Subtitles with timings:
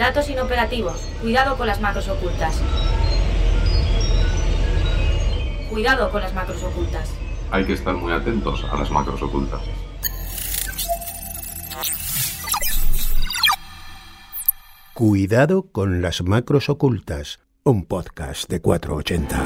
[0.00, 0.98] Datos inoperativos.
[1.20, 2.58] Cuidado con las macros ocultas.
[5.68, 7.12] Cuidado con las macros ocultas.
[7.50, 9.60] Hay que estar muy atentos a las macros ocultas.
[14.94, 19.44] Cuidado con las macros ocultas, un podcast de 480.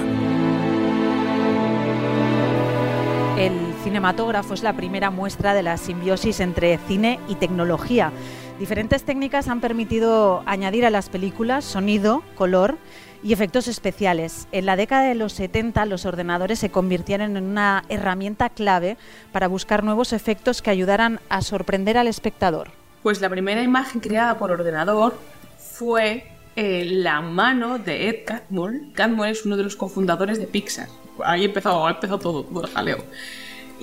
[3.38, 8.12] El cinematógrafo es la primera muestra de la simbiosis entre cine y tecnología.
[8.58, 12.78] Diferentes técnicas han permitido añadir a las películas sonido, color
[13.24, 14.46] y efectos especiales.
[14.52, 18.96] En la década de los 70 los ordenadores se convirtieron en una herramienta clave
[19.32, 22.70] para buscar nuevos efectos que ayudaran a sorprender al espectador.
[23.02, 25.18] Pues la primera imagen creada por ordenador
[25.58, 28.92] fue eh, la mano de Ed Catmull.
[28.94, 30.88] Catmull es uno de los cofundadores de Pixar.
[31.24, 32.98] Ahí empezó, empezó todo, todo el jaleo.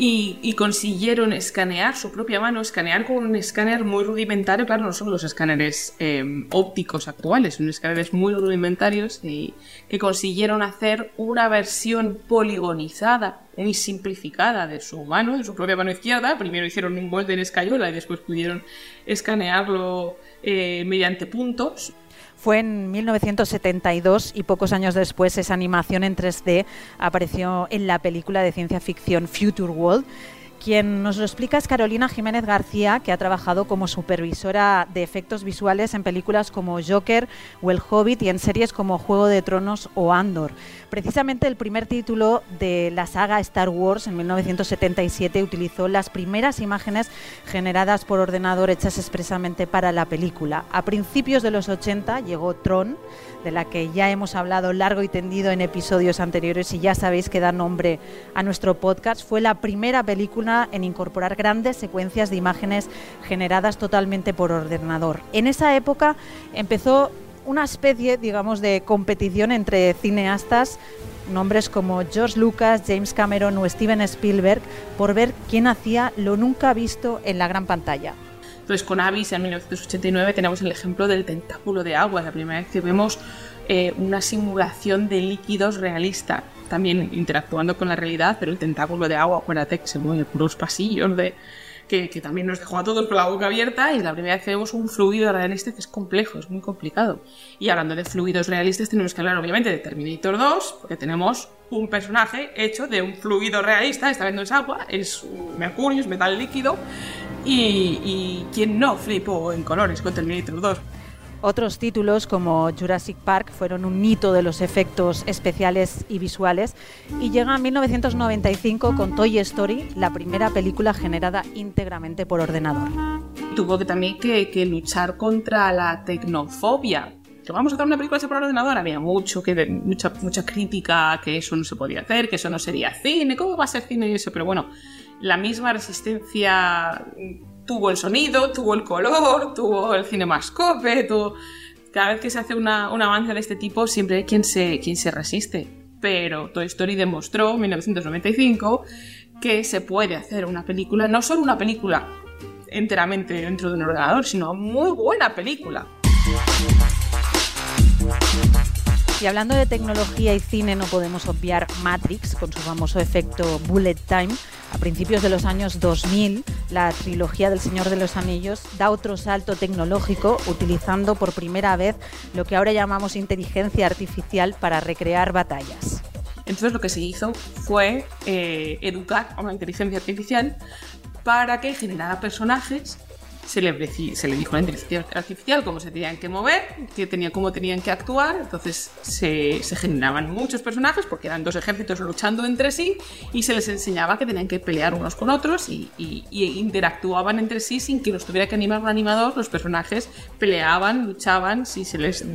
[0.04, 4.94] Y, y, consiguieron escanear su propia mano, escanear con un escáner muy rudimentario, claro, no
[4.94, 9.54] son los escáneres eh, ópticos actuales, son escáneres muy rudimentarios y
[9.90, 15.92] que consiguieron hacer una versión poligonizada, muy simplificada de su mano, de su propia mano
[15.92, 16.36] izquierda.
[16.40, 18.64] Primero hicieron un molde en escayola y después pudieron
[19.06, 21.94] escanearlo eh, mediante puntos.
[22.42, 26.66] Fue en 1972 y pocos años después esa animación en 3D
[26.98, 30.06] apareció en la película de ciencia ficción Future World
[30.64, 35.44] quien nos lo explica es Carolina Jiménez García, que ha trabajado como supervisora de efectos
[35.44, 37.28] visuales en películas como Joker
[37.64, 40.52] o El Hobbit y en series como Juego de Tronos o Andor.
[40.92, 47.10] Precisamente el primer título de la saga Star Wars en 1977 utilizó las primeras imágenes
[47.46, 50.66] generadas por ordenador hechas expresamente para la película.
[50.72, 52.98] A principios de los 80 llegó Tron
[53.44, 57.30] de la que ya hemos hablado largo y tendido en episodios anteriores y ya sabéis
[57.30, 58.00] que da nombre
[58.36, 62.90] a nuestro podcast, fue la primera película en incorporar grandes secuencias de imágenes
[63.28, 65.22] generadas totalmente por ordenador.
[65.34, 66.16] En esa época
[66.54, 67.12] empezó
[67.46, 70.80] una especie, digamos, de competición entre cineastas,
[71.32, 74.62] nombres como George Lucas, James Cameron o Steven Spielberg,
[74.98, 78.14] por ver quién hacía lo nunca visto en la gran pantalla.
[78.60, 82.70] Entonces con Avis en 1989 tenemos el ejemplo del tentáculo de agua, la primera vez
[82.70, 83.20] que vemos
[83.68, 89.16] eh, una simulación de líquidos realista, también interactuando con la realidad, pero el tentáculo de
[89.18, 91.36] agua, acuérdate que se mueve por los pasillos de,
[91.88, 94.52] que, también nos dejó a todos con la boca abierta y la primera vez que
[94.52, 97.20] vemos un fluido realista que es complejo, es muy complicado.
[97.60, 101.90] Y hablando de fluidos realistas tenemos que hablar obviamente de Terminator 2, porque tenemos un
[101.90, 105.26] personaje hecho de un fluido realista, esta vez no es agua, es
[105.58, 106.78] mercurio, es metal líquido,
[107.44, 110.78] y, y quien no flipó en colores con Terminator 2.
[111.44, 116.76] Otros títulos como Jurassic Park fueron un hito de los efectos especiales y visuales
[117.20, 122.90] y llega en 1995 con Toy Story, la primera película generada íntegramente por ordenador.
[123.56, 128.20] Tuvo que también que, que luchar contra la tecnofobia, que vamos a hacer una película
[128.20, 132.30] hecha por ordenador, había mucho que mucha mucha crítica que eso no se podía hacer,
[132.30, 134.70] que eso no sería cine, cómo va a ser cine y eso, pero bueno,
[135.22, 137.04] la misma resistencia
[137.66, 141.36] tuvo el sonido, tuvo el color, tuvo el cinemascope, tuvo...
[141.92, 144.80] cada vez que se hace una, un avance de este tipo siempre hay quien se,
[144.80, 145.68] quien se resiste.
[146.00, 148.84] Pero Toy Story demostró en 1995
[149.40, 152.08] que se puede hacer una película, no solo una película
[152.68, 155.88] enteramente dentro de un ordenador, sino muy buena película.
[159.22, 163.94] Y hablando de tecnología y cine, no podemos obviar Matrix con su famoso efecto Bullet
[164.08, 164.30] Time.
[164.74, 169.18] A principios de los años 2000, la trilogía del Señor de los Anillos da otro
[169.18, 171.96] salto tecnológico utilizando por primera vez
[172.34, 176.02] lo que ahora llamamos inteligencia artificial para recrear batallas.
[176.46, 180.58] Entonces lo que se hizo fue eh, educar a una inteligencia artificial
[181.24, 182.98] para que generara personajes
[183.46, 186.62] se le, se le dijo a la inteligencia artificial cómo se tenían que mover,
[186.96, 188.38] que tenía, cómo tenían que actuar.
[188.42, 192.98] Entonces se, se, generaban muchos personajes porque eran dos ejércitos luchando entre sí
[193.34, 197.40] y se les enseñaba que tenían que pelear unos con otros y, y, y interactuaban
[197.40, 199.36] entre sí sin que los tuviera que animar un animador.
[199.36, 200.10] Los personajes
[200.40, 202.26] peleaban, luchaban, si se les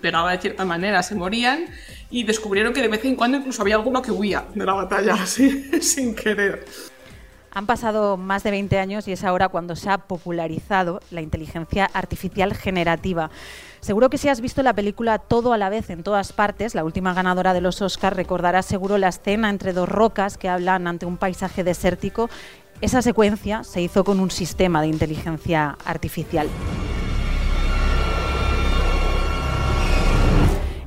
[0.00, 1.66] pegaba de cierta manera se morían
[2.10, 5.14] y descubrieron que de vez en cuando incluso había alguno que huía de la batalla
[5.20, 6.64] así, sin querer.
[7.56, 11.88] Han pasado más de 20 años y es ahora cuando se ha popularizado la inteligencia
[11.94, 13.30] artificial generativa.
[13.80, 16.84] Seguro que si has visto la película Todo a la vez en todas partes, la
[16.84, 21.06] última ganadora de los Oscars, recordarás seguro la escena entre dos rocas que hablan ante
[21.06, 22.28] un paisaje desértico.
[22.82, 26.48] Esa secuencia se hizo con un sistema de inteligencia artificial.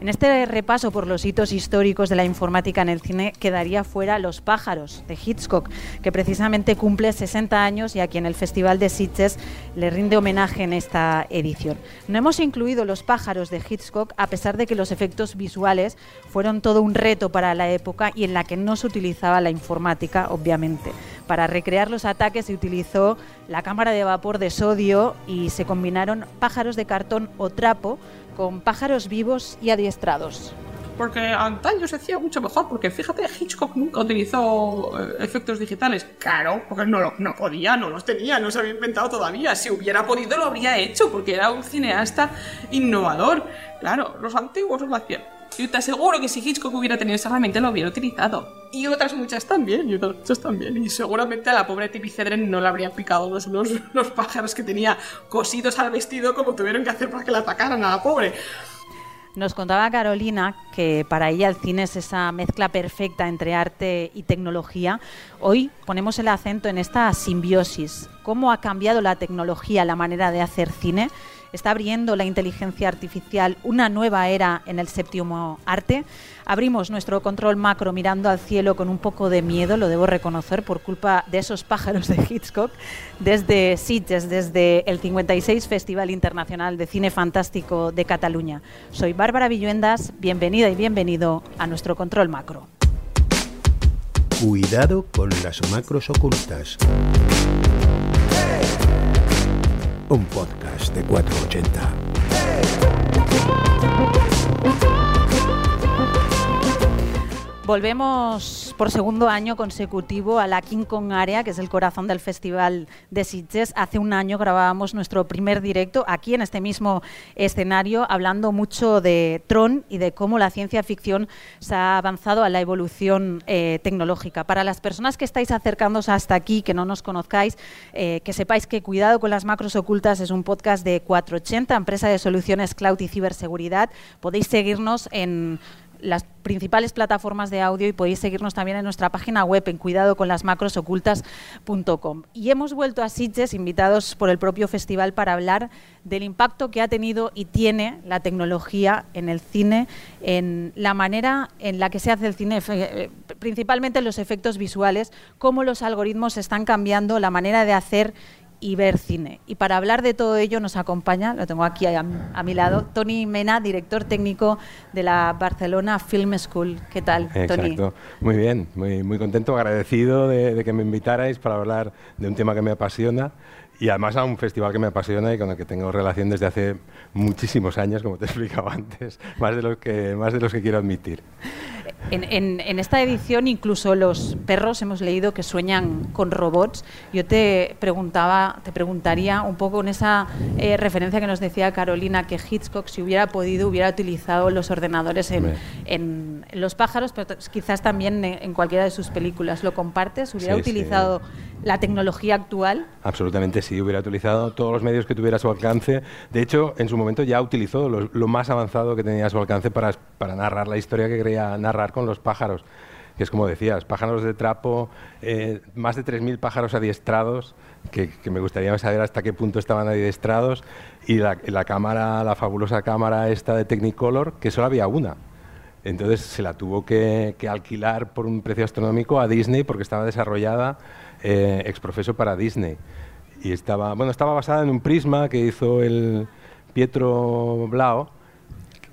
[0.02, 4.18] En este repaso por los hitos históricos de la informática en el cine quedaría fuera
[4.18, 5.70] Los pájaros de Hitchcock,
[6.02, 9.38] que precisamente cumple 60 años y a quien el Festival de Sitges
[9.76, 11.78] le rinde homenaje en esta edición.
[12.08, 15.98] No hemos incluido Los pájaros de Hitchcock a pesar de que los efectos visuales
[16.30, 19.50] fueron todo un reto para la época y en la que no se utilizaba la
[19.50, 20.94] informática, obviamente.
[21.28, 23.18] Para recrear los ataques se utilizó
[23.50, 28.00] la cámara de vapor de sodio y se combinaron pájaros de cartón o trapo
[28.40, 30.54] con pájaros vivos y adiestrados.
[30.98, 36.06] Porque antaño se hacía mucho mejor, porque fíjate, Hitchcock nunca utilizó eh, efectos digitales.
[36.20, 39.54] Claro, porque no, lo- no podía, no los tenía, no se había inventado todavía.
[39.58, 42.30] Si hubiera podido lo habría hecho, porque era un cineasta
[42.72, 43.44] innovador.
[43.82, 45.22] Claro, los antiguos lo hacían.
[45.58, 48.59] Yo te aseguro que si Hitchcock hubiera tenido esa herramienta lo hubiera utilizado.
[48.72, 50.78] Y otras muchas también, y otras muchas también.
[50.78, 54.54] Y seguramente a la pobre Tippi Hedren no le habrían picado los, los, los pájaros
[54.54, 58.04] que tenía cosidos al vestido como tuvieron que hacer para que la atacaran a la
[58.04, 58.34] pobre.
[59.36, 64.24] Nos contaba Carolina que para ella el cine es esa mezcla perfecta entre arte y
[64.24, 65.00] tecnología.
[65.40, 68.10] Hoy ponemos el acento en esta simbiosis.
[68.24, 71.10] ¿Cómo ha cambiado la tecnología la manera de hacer cine?
[71.54, 76.06] ¿Está abriendo la inteligencia artificial una nueva era en el séptimo arte?
[76.50, 80.64] Abrimos nuestro control macro mirando al cielo con un poco de miedo, lo debo reconocer,
[80.64, 82.72] por culpa de esos pájaros de Hitchcock,
[83.20, 88.64] desde Sitges, desde el 56 Festival Internacional de Cine Fantástico de Cataluña.
[88.90, 92.66] Soy Bárbara Villuendas, bienvenida y bienvenido a nuestro control macro.
[94.42, 96.80] Cuidado con las macros ocultas.
[100.10, 101.94] Un podcast de 480.
[107.70, 112.20] Volvemos por segundo año consecutivo a la King Kong Area, que es el corazón del
[112.20, 113.74] Festival de Sitges.
[113.76, 117.04] Hace un año grabábamos nuestro primer directo aquí en este mismo
[117.36, 121.28] escenario, hablando mucho de Tron y de cómo la ciencia ficción
[121.60, 124.46] se ha avanzado a la evolución eh, tecnológica.
[124.46, 127.56] Para las personas que estáis acercándoos hasta aquí, que no nos conozcáis,
[127.94, 132.08] eh, que sepáis que Cuidado con las Macros Ocultas es un podcast de 480, empresa
[132.08, 133.92] de soluciones cloud y ciberseguridad.
[134.22, 135.60] Podéis seguirnos en
[136.02, 142.24] las principales plataformas de audio y podéis seguirnos también en nuestra página web en cuidadoconlasmacrosocultas.com.
[142.34, 145.70] Y hemos vuelto a Sitges, invitados por el propio festival, para hablar
[146.04, 149.88] del impacto que ha tenido y tiene la tecnología en el cine,
[150.22, 153.10] en la manera en la que se hace el cine, eh,
[153.40, 158.14] principalmente en los efectos visuales, cómo los algoritmos están cambiando la manera de hacer
[158.60, 159.40] y ver cine.
[159.48, 162.00] Y para hablar de todo ello nos acompaña, lo tengo aquí a,
[162.34, 164.58] a, mi lado, Tony Mena, director técnico
[164.94, 166.80] de la Barcelona Film School.
[166.92, 167.44] ¿Qué tal, Tony?
[167.44, 167.94] Exacto.
[168.22, 172.36] Muy bien, muy, muy contento, agradecido de, de, que me invitarais para hablar de un
[172.36, 173.32] tema que me apasiona
[173.80, 176.46] y además a un festival que me apasiona y con el que tengo relación desde
[176.46, 176.76] hace
[177.14, 180.78] muchísimos años, como te explicaba antes, más de los que, más de los que quiero
[180.78, 181.24] admitir.
[182.12, 186.84] En, en, en, esta edición incluso los perros hemos leído que sueñan con robots.
[187.14, 192.26] Yo te preguntaba, te preguntaría un poco en esa eh, referencia que nos decía Carolina
[192.26, 195.54] que Hitchcock si hubiera podido hubiera utilizado los ordenadores en,
[195.86, 199.64] en Los pájaros, pero quizás también en, cualquiera de sus películas.
[199.64, 200.34] ¿Lo compartes?
[200.34, 201.49] ¿Hubiera sí, utilizado sí.
[201.64, 202.88] La tecnología actual?
[203.04, 206.02] Absolutamente sí, hubiera utilizado todos los medios que tuviera a su alcance.
[206.32, 209.38] De hecho, en su momento ya utilizó lo, lo más avanzado que tenía a su
[209.40, 212.64] alcance para, para narrar la historia que quería narrar con los pájaros,
[213.18, 214.90] que es como decías, pájaros de trapo,
[215.22, 217.56] eh, más de 3.000 pájaros adiestrados,
[217.92, 220.64] que, que, me gustaría saber hasta qué punto estaban adiestrados,
[221.08, 225.18] y la, la, cámara, la fabulosa cámara esta de Technicolor, que solo había una.
[225.84, 230.04] Entonces se la tuvo que, que alquilar por un precio astronómico a Disney porque estaba
[230.04, 230.78] desarrollada
[231.24, 232.78] eh, exprofeso para Disney.
[233.42, 236.28] Y estaba, bueno, estaba basada en un prisma que hizo el
[236.74, 238.10] Pietro Blau,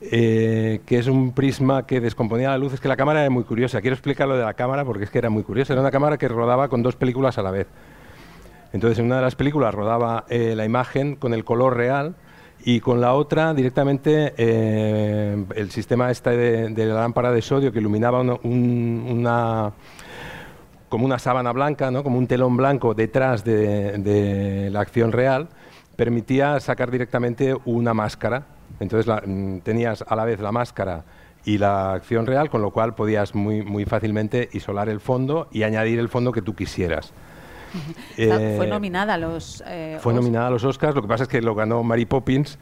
[0.00, 2.74] eh, que es un prisma que descomponía la luz.
[2.74, 3.80] Es que la cámara era muy curiosa.
[3.80, 5.72] Quiero explicar lo de la cámara porque es que era muy curiosa.
[5.72, 7.66] Era una cámara que rodaba con dos películas a la vez.
[8.72, 12.14] Entonces, en una de las películas rodaba eh, la imagen con el color real
[12.64, 17.78] y con la otra directamente eh, el sistema este de, la lámpara de sodio que
[17.78, 19.72] iluminaba una, un, una
[20.96, 22.02] como una sábana blanca, ¿no?
[22.02, 25.48] como un telón blanco detrás de, de la acción real,
[25.94, 28.46] permitía sacar directamente una máscara
[28.80, 31.04] entonces la, mm, tenías a la vez la máscara
[31.44, 35.64] y la acción real, con lo cual podías muy, muy fácilmente isolar el fondo y
[35.64, 37.12] añadir el fondo que tú quisieras.
[38.16, 41.28] eh, fue nominada a los eh, Fue nominada a los Oscars, lo que pasa es
[41.28, 42.58] que lo ganó Mary Poppins,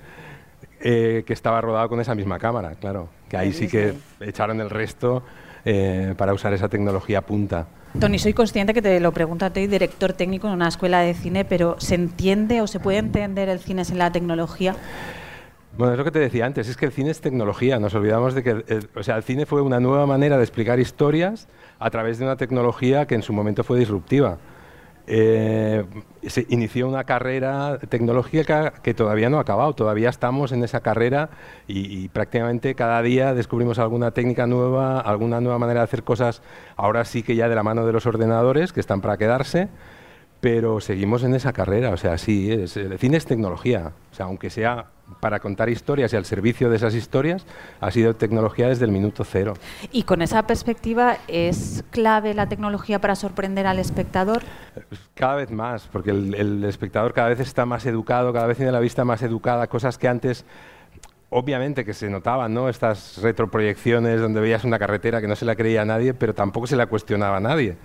[0.81, 3.09] eh, que estaba rodada con esa misma cámara, claro.
[3.29, 5.23] Que ahí sí que echaron el resto
[5.65, 7.67] eh, para usar esa tecnología punta.
[8.01, 11.45] Tony, soy consciente que te lo pregunto a director técnico en una escuela de cine,
[11.45, 14.75] pero ¿se entiende o se puede entender el cine sin la tecnología?
[15.79, 18.35] Bueno, es lo que te decía antes, es que el cine es tecnología, nos olvidamos
[18.35, 21.47] de que, eh, o sea, el cine fue una nueva manera de explicar historias
[21.79, 24.39] a través de una tecnología que en su momento fue disruptiva.
[25.07, 25.85] Eh,
[26.27, 31.29] se inició una carrera tecnológica que todavía no ha acabado, todavía estamos en esa carrera
[31.67, 36.41] y, prácticamente cada día descubrimos alguna técnica nueva, alguna nueva manera de hacer cosas,
[36.77, 39.69] ahora sí que ya de la mano de los ordenadores que están para quedarse
[40.41, 44.27] pero seguimos en esa carrera, o sea, sí, es, el cine es tecnología, o sea,
[44.27, 47.47] aunque sea para contar historias y al servicio de esas historias,
[47.81, 49.55] ha sido tecnología desde el minuto cero.
[49.93, 54.43] Y con esa perspectiva, ¿es clave la tecnología para sorprender al espectador?
[55.15, 58.73] Cada vez más, porque el, el espectador cada vez está más educado, cada vez tiene
[58.73, 60.45] la vista más educada, cosas que antes
[61.31, 62.69] obviamente que se notaban, ¿no?
[62.69, 66.69] Estas retroproyecciones donde veías una carretera que no se la creía a nadie, pero tampoco
[66.69, 67.77] se la cuestionaba a nadie.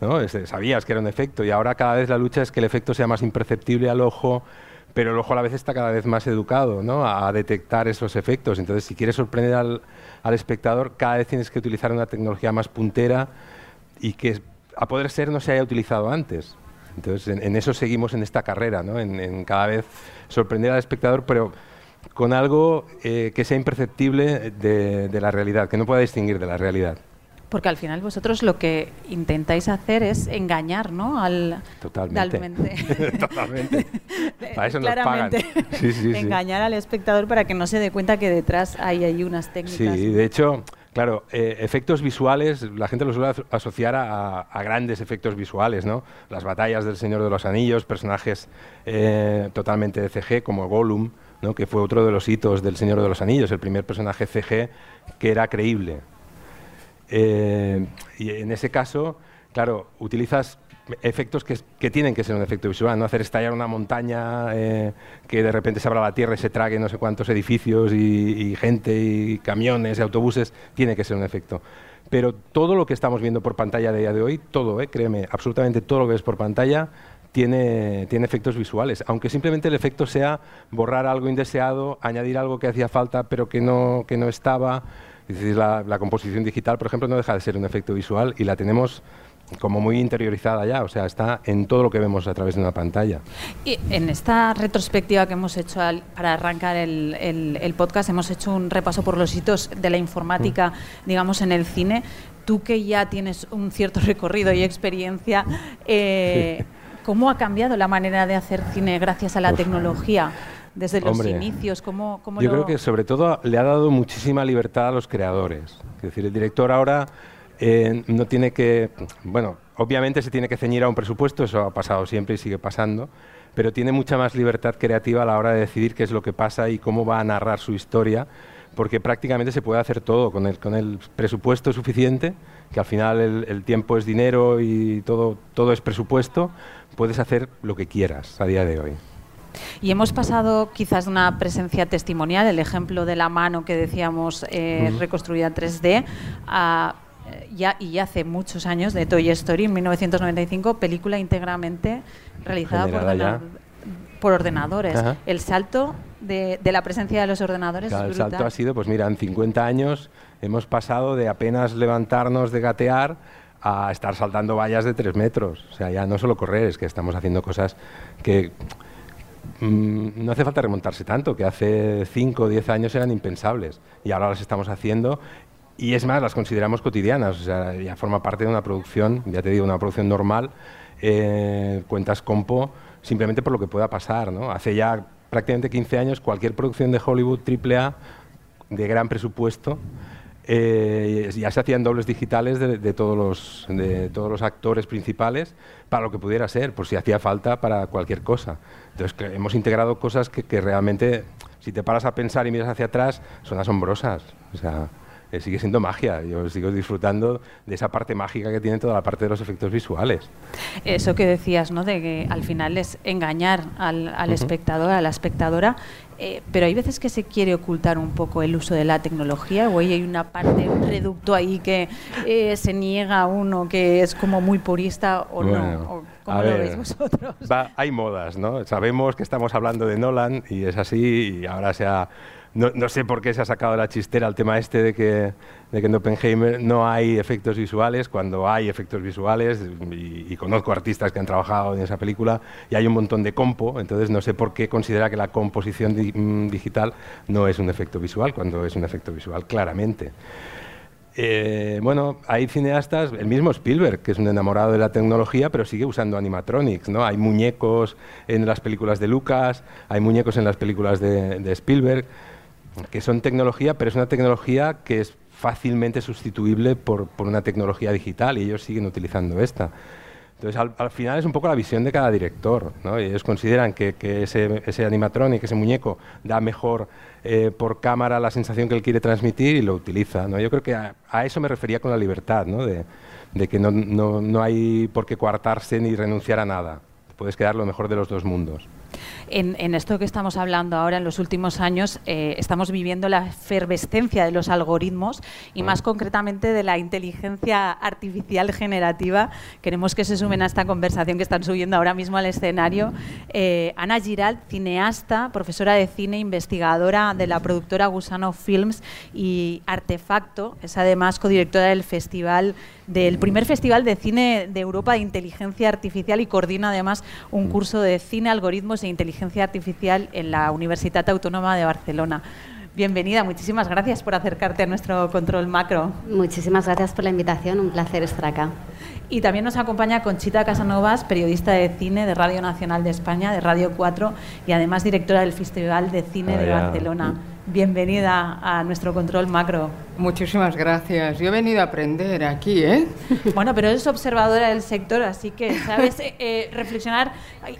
[0.00, 0.26] ¿no?
[0.28, 2.94] Sabías que era un efecto y ahora cada vez la lucha es que el efecto
[2.94, 4.42] sea más imperceptible al ojo,
[4.96, 7.06] pero el ojo a la vez está cada vez más educado ¿no?
[7.06, 8.58] a detectar esos efectos.
[8.58, 9.82] Entonces, si quieres sorprender al,
[10.22, 13.28] al, espectador, cada vez tienes que utilizar una tecnología más puntera
[14.00, 14.40] y que
[14.74, 16.56] a poder ser no se haya utilizado antes.
[16.96, 18.98] Entonces, en, eso seguimos en esta carrera, ¿no?
[18.98, 19.84] en, en, cada vez
[20.28, 21.52] sorprender al espectador, pero
[22.14, 26.46] con algo eh, que sea imperceptible de, de la realidad, que no pueda distinguir de
[26.46, 26.96] la realidad.
[27.48, 31.22] Porque al final vosotros lo que intentáis hacer es engañar, ¿no?
[31.22, 32.74] Al, Totalmente.
[33.20, 33.86] Totalmente.
[34.54, 35.46] Para eso nos Claramente.
[35.54, 35.66] pagan.
[35.72, 36.18] Sí, sí, sí.
[36.18, 39.96] engañar al espectador para que no se dé cuenta que detrás hay ahí unas técnicas.
[39.96, 45.00] Sí, de hecho, claro, eh, efectos visuales, la gente los suele asociar a, a, grandes
[45.00, 46.02] efectos visuales, ¿no?
[46.30, 48.48] Las batallas del Señor de los Anillos, personajes
[48.86, 51.10] eh, totalmente de CG, como Gollum,
[51.42, 51.54] ¿no?
[51.54, 54.68] que fue otro de los hitos del Señor de los Anillos, el primer personaje CG
[55.18, 56.00] que era creíble.
[57.10, 57.86] Eh,
[58.18, 59.16] y en ese caso,
[59.52, 60.58] claro, utilizas
[61.02, 64.92] efectos que, tienen que ser un efecto visual, no hacer estallar una montaña eh,
[65.26, 68.54] que de repente se abra la tierra y se trague no sé cuántos edificios y,
[68.56, 71.60] gente y camiones y autobuses, tiene que ser un efecto.
[72.08, 75.26] Pero todo lo que estamos viendo por pantalla de día de hoy, todo, eh, créeme,
[75.30, 76.88] absolutamente todo lo que ves por pantalla
[77.32, 82.68] tiene, tiene efectos visuales, aunque simplemente el efecto sea borrar algo indeseado, añadir algo que
[82.68, 84.84] hacía falta pero que no, que no estaba,
[85.28, 88.34] es decir, la, la, composición digital, por ejemplo, no deja de ser un efecto visual
[88.38, 89.02] y la tenemos
[89.60, 92.60] como muy interiorizada ya, o sea, está en todo lo que vemos a través de
[92.60, 93.20] una pantalla.
[93.64, 98.30] Y en esta retrospectiva que hemos hecho al, para arrancar el, el, el, podcast, hemos
[98.30, 101.08] hecho un repaso por los hitos de la informática, mm.
[101.08, 102.02] digamos, en el cine.
[102.44, 105.46] Tú que ya tienes un cierto recorrido y experiencia,
[105.86, 106.66] eh, sí.
[107.04, 109.56] ¿cómo ha cambiado la manera de hacer cine gracias a la Uf.
[109.56, 110.32] tecnología?
[110.76, 111.82] Desde los Hombre, inicios?
[111.82, 112.54] ¿cómo, cómo yo lo...
[112.54, 115.78] creo que sobre todo le ha dado muchísima libertad a los creadores.
[115.96, 117.06] Es decir, el director ahora
[117.58, 118.90] eh, no tiene que,
[119.24, 122.58] bueno, obviamente se tiene que ceñir a un presupuesto, eso ha pasado siempre y sigue
[122.58, 123.08] pasando,
[123.54, 126.34] pero tiene mucha más libertad creativa a la hora de decidir qué es lo que
[126.34, 128.26] pasa y cómo va a narrar su historia,
[128.74, 132.34] porque prácticamente se puede hacer todo con el, con el presupuesto suficiente,
[132.70, 136.50] que al final el, el tiempo es dinero y todo, todo es presupuesto,
[136.94, 138.92] puedes hacer lo que quieras a día de hoy.
[139.80, 144.44] Y hemos pasado quizás de una presencia testimonial, el ejemplo de la mano que decíamos
[144.50, 144.98] eh, uh -huh.
[144.98, 146.04] reconstruida 3D,
[146.46, 146.96] a
[147.54, 152.02] ya, y hace muchos años de Toy Story, en 1995, película íntegramente
[152.44, 153.40] realizada por, ordenador,
[154.20, 154.96] por, ordenadores.
[154.96, 155.16] Ajá.
[155.26, 158.10] El salto de, de, la presencia de los ordenadores claro, es.
[158.10, 160.10] El salto ha sido, pues mira, en 50 años
[160.42, 163.16] hemos pasado de apenas levantarnos de gatear
[163.60, 165.64] a estar saltando vallas de 3 metros.
[165.70, 167.76] O sea, ya no solo correr, es que estamos haciendo cosas
[168.22, 168.52] que
[169.60, 174.30] no hace falta remontarse tanto, que hace 5 o 10 años eran impensables y ahora
[174.30, 175.20] las estamos haciendo
[175.78, 179.42] y es más, las consideramos cotidianas, o sea, ya forma parte de una producción, ya
[179.42, 180.50] te digo, una producción normal,
[181.02, 182.70] eh, cuentas compo,
[183.02, 184.50] simplemente por lo que pueda pasar, ¿no?
[184.50, 187.94] Hace ya prácticamente 15 años cualquier producción de Hollywood AAA
[188.70, 189.78] de gran presupuesto
[190.46, 195.54] eh, ya se hacían dobles digitales de, de, todos los, de todos los actores principales
[195.88, 198.58] para lo que pudiera ser, por si hacía falta para cualquier cosa.
[198.92, 201.24] Entonces hemos integrado cosas que, que realmente,
[201.60, 204.22] si te paras a pensar y miras hacia atrás, son asombrosas.
[204.54, 204.88] O sea,
[205.32, 206.22] eh, sigue siendo magia.
[206.22, 209.70] Yo sigo disfrutando de esa parte mágica que tiene toda la parte de los efectos
[209.70, 210.28] visuales.
[210.84, 211.84] Eso que decías, ¿no?
[211.84, 214.34] De que al final es engañar al, al uh -huh.
[214.34, 215.76] espectador, a la espectadora,
[216.18, 219.68] eh, pero hay veces que se quiere ocultar un poco el uso de la tecnología
[219.68, 221.88] o hay una parte, un reducto ahí que
[222.24, 225.82] eh, se niega a uno que es como muy purista o bueno, no.
[225.82, 227.34] O, ¿Cómo lo ver, veis vosotros?
[227.50, 228.64] Va, hay modas, ¿no?
[228.64, 232.08] Sabemos que estamos hablando de Nolan y es así y ahora se ha
[232.56, 235.34] no, sé por qué se ha sacado la chistera el tema este de que,
[235.72, 239.60] en Oppenheimer no hay efectos visuales, cuando hay efectos visuales,
[239.90, 243.78] y, conozco artistas que han trabajado en esa película, y hay un montón de compo,
[243.78, 246.94] entonces no sé por qué considera que la composición mm, digital
[247.28, 250.12] no es un efecto visual, cuando es un efecto visual claramente.
[251.18, 255.64] Eh, bueno, hay cineastas, el mismo Spielberg, que es un enamorado de la tecnología, pero
[255.64, 257.04] sigue usando animatronics, ¿no?
[257.04, 257.96] Hay muñecos
[258.28, 262.04] en las películas de Lucas, hay muñecos en las películas de Spielberg,
[262.90, 267.92] que son tecnología, pero es una tecnología que es fácilmente sustituible por, por una tecnología
[267.92, 269.70] digital y ellos siguen utilizando esta.
[270.36, 272.72] Entonces, al, al, final es un poco la visión de cada director.
[272.84, 272.98] ¿no?
[272.98, 276.88] Ellos consideran que, que ese, ese, animatronic, ese muñeco, da mejor
[277.24, 280.28] eh, por cámara la sensación que él quiere transmitir y lo utiliza.
[280.28, 280.38] ¿no?
[280.38, 282.66] Yo creo que a, a eso me refería con la libertad, ¿no?
[282.66, 282.84] de,
[283.32, 286.80] de que no, no hay por qué coartarse ni renunciar a nada.
[287.16, 288.68] Puedes quedar lo mejor de los dos mundos.
[289.28, 293.26] En, en, esto que estamos hablando ahora, en los últimos años, eh, estamos viviendo la
[293.26, 295.22] efervescencia de los algoritmos
[295.54, 299.30] y más concretamente de la inteligencia artificial generativa.
[299.62, 302.92] Queremos que se sumen a esta conversación que están subiendo ahora mismo al escenario.
[303.32, 310.56] Eh, Ana Giralt, cineasta, profesora de cine, investigadora de la productora Gusano Films y Artefacto,
[310.62, 312.54] es además codirectora del festival
[312.86, 317.80] del primer festival de cine de Europa de inteligencia artificial y coordina además un curso
[317.80, 322.22] de cine, algoritmos inteligencia artificial en la Universidad Autónoma de Barcelona.
[322.74, 325.92] Bienvenida, muchísimas gracias por acercarte a nuestro control macro.
[326.10, 328.50] Muchísimas gracias por la invitación, un placer estar acá.
[329.08, 333.40] Y también nos acompaña Conchita Casanovas, periodista de cine de Radio Nacional de España, de
[333.40, 334.12] Radio 4,
[334.48, 336.60] y además directora del Festival de Cine ah, de ya.
[336.60, 337.14] Barcelona.
[337.48, 339.70] Bienvenida a nuestro control macro.
[339.96, 341.20] Muchísimas gracias.
[341.20, 342.88] Yo he venido a aprender aquí, ¿eh?
[343.36, 347.12] Bueno, pero eres observadora del sector, así que sabes eh, eh, reflexionar,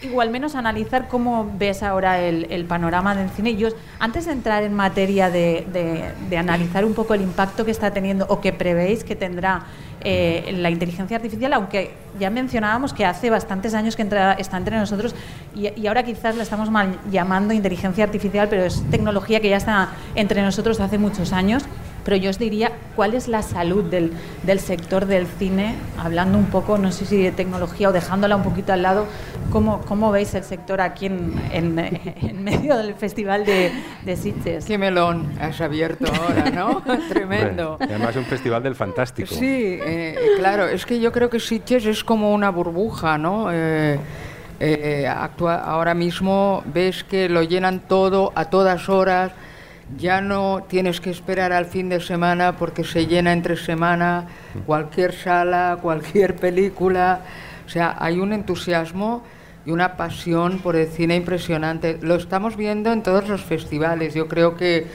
[0.03, 3.55] igual menos analizar cómo ves ahora el, el, panorama del cine.
[3.55, 3.69] Yo,
[4.01, 7.93] antes de entrar en materia de, de, de analizar un poco el impacto que está
[7.93, 9.67] teniendo o que prevéis que tendrá
[10.09, 14.77] eh, la inteligencia artificial, aunque ya mencionábamos que hace bastantes años que entra, está entre
[14.77, 15.17] nosotros
[15.53, 19.57] y, y, ahora quizás la estamos mal llamando inteligencia artificial, pero es tecnología que ya
[19.57, 21.65] está entre nosotros hace muchos años.
[22.07, 24.13] Pero yo os diría, ¿cuál es la salud del,
[24.45, 25.75] del sector del cine?
[25.99, 29.07] Hablando un poco, no sé si de tecnología o dejándola un poquito al lado,
[29.51, 31.77] ¿cómo, cómo veis el sector aquí en, en,
[32.23, 33.73] en medio del Festival de,
[34.05, 34.67] de Sitges?
[34.67, 36.81] Qué melón has abierto ahora, ¿no?
[37.09, 37.77] Tremendo.
[37.81, 39.35] Y además es un festival del fantástico.
[39.35, 43.49] Sí, eh, claro, es que yo creo que Sitges es como una burbuja, ¿no?
[43.51, 43.99] Eh,
[44.61, 49.33] eh, actua ahora mismo ves que lo llenan todo a todas horas
[49.99, 54.27] ya no tienes que esperar al fin de semana porque se llena entre semana
[54.67, 57.21] cualquier sala, cualquier película.
[57.65, 59.23] O sea, hay un entusiasmo
[59.65, 61.99] y una pasión por el cine impresionante.
[62.01, 64.15] Lo estamos viendo en todos los festivales.
[64.15, 64.87] Yo creo que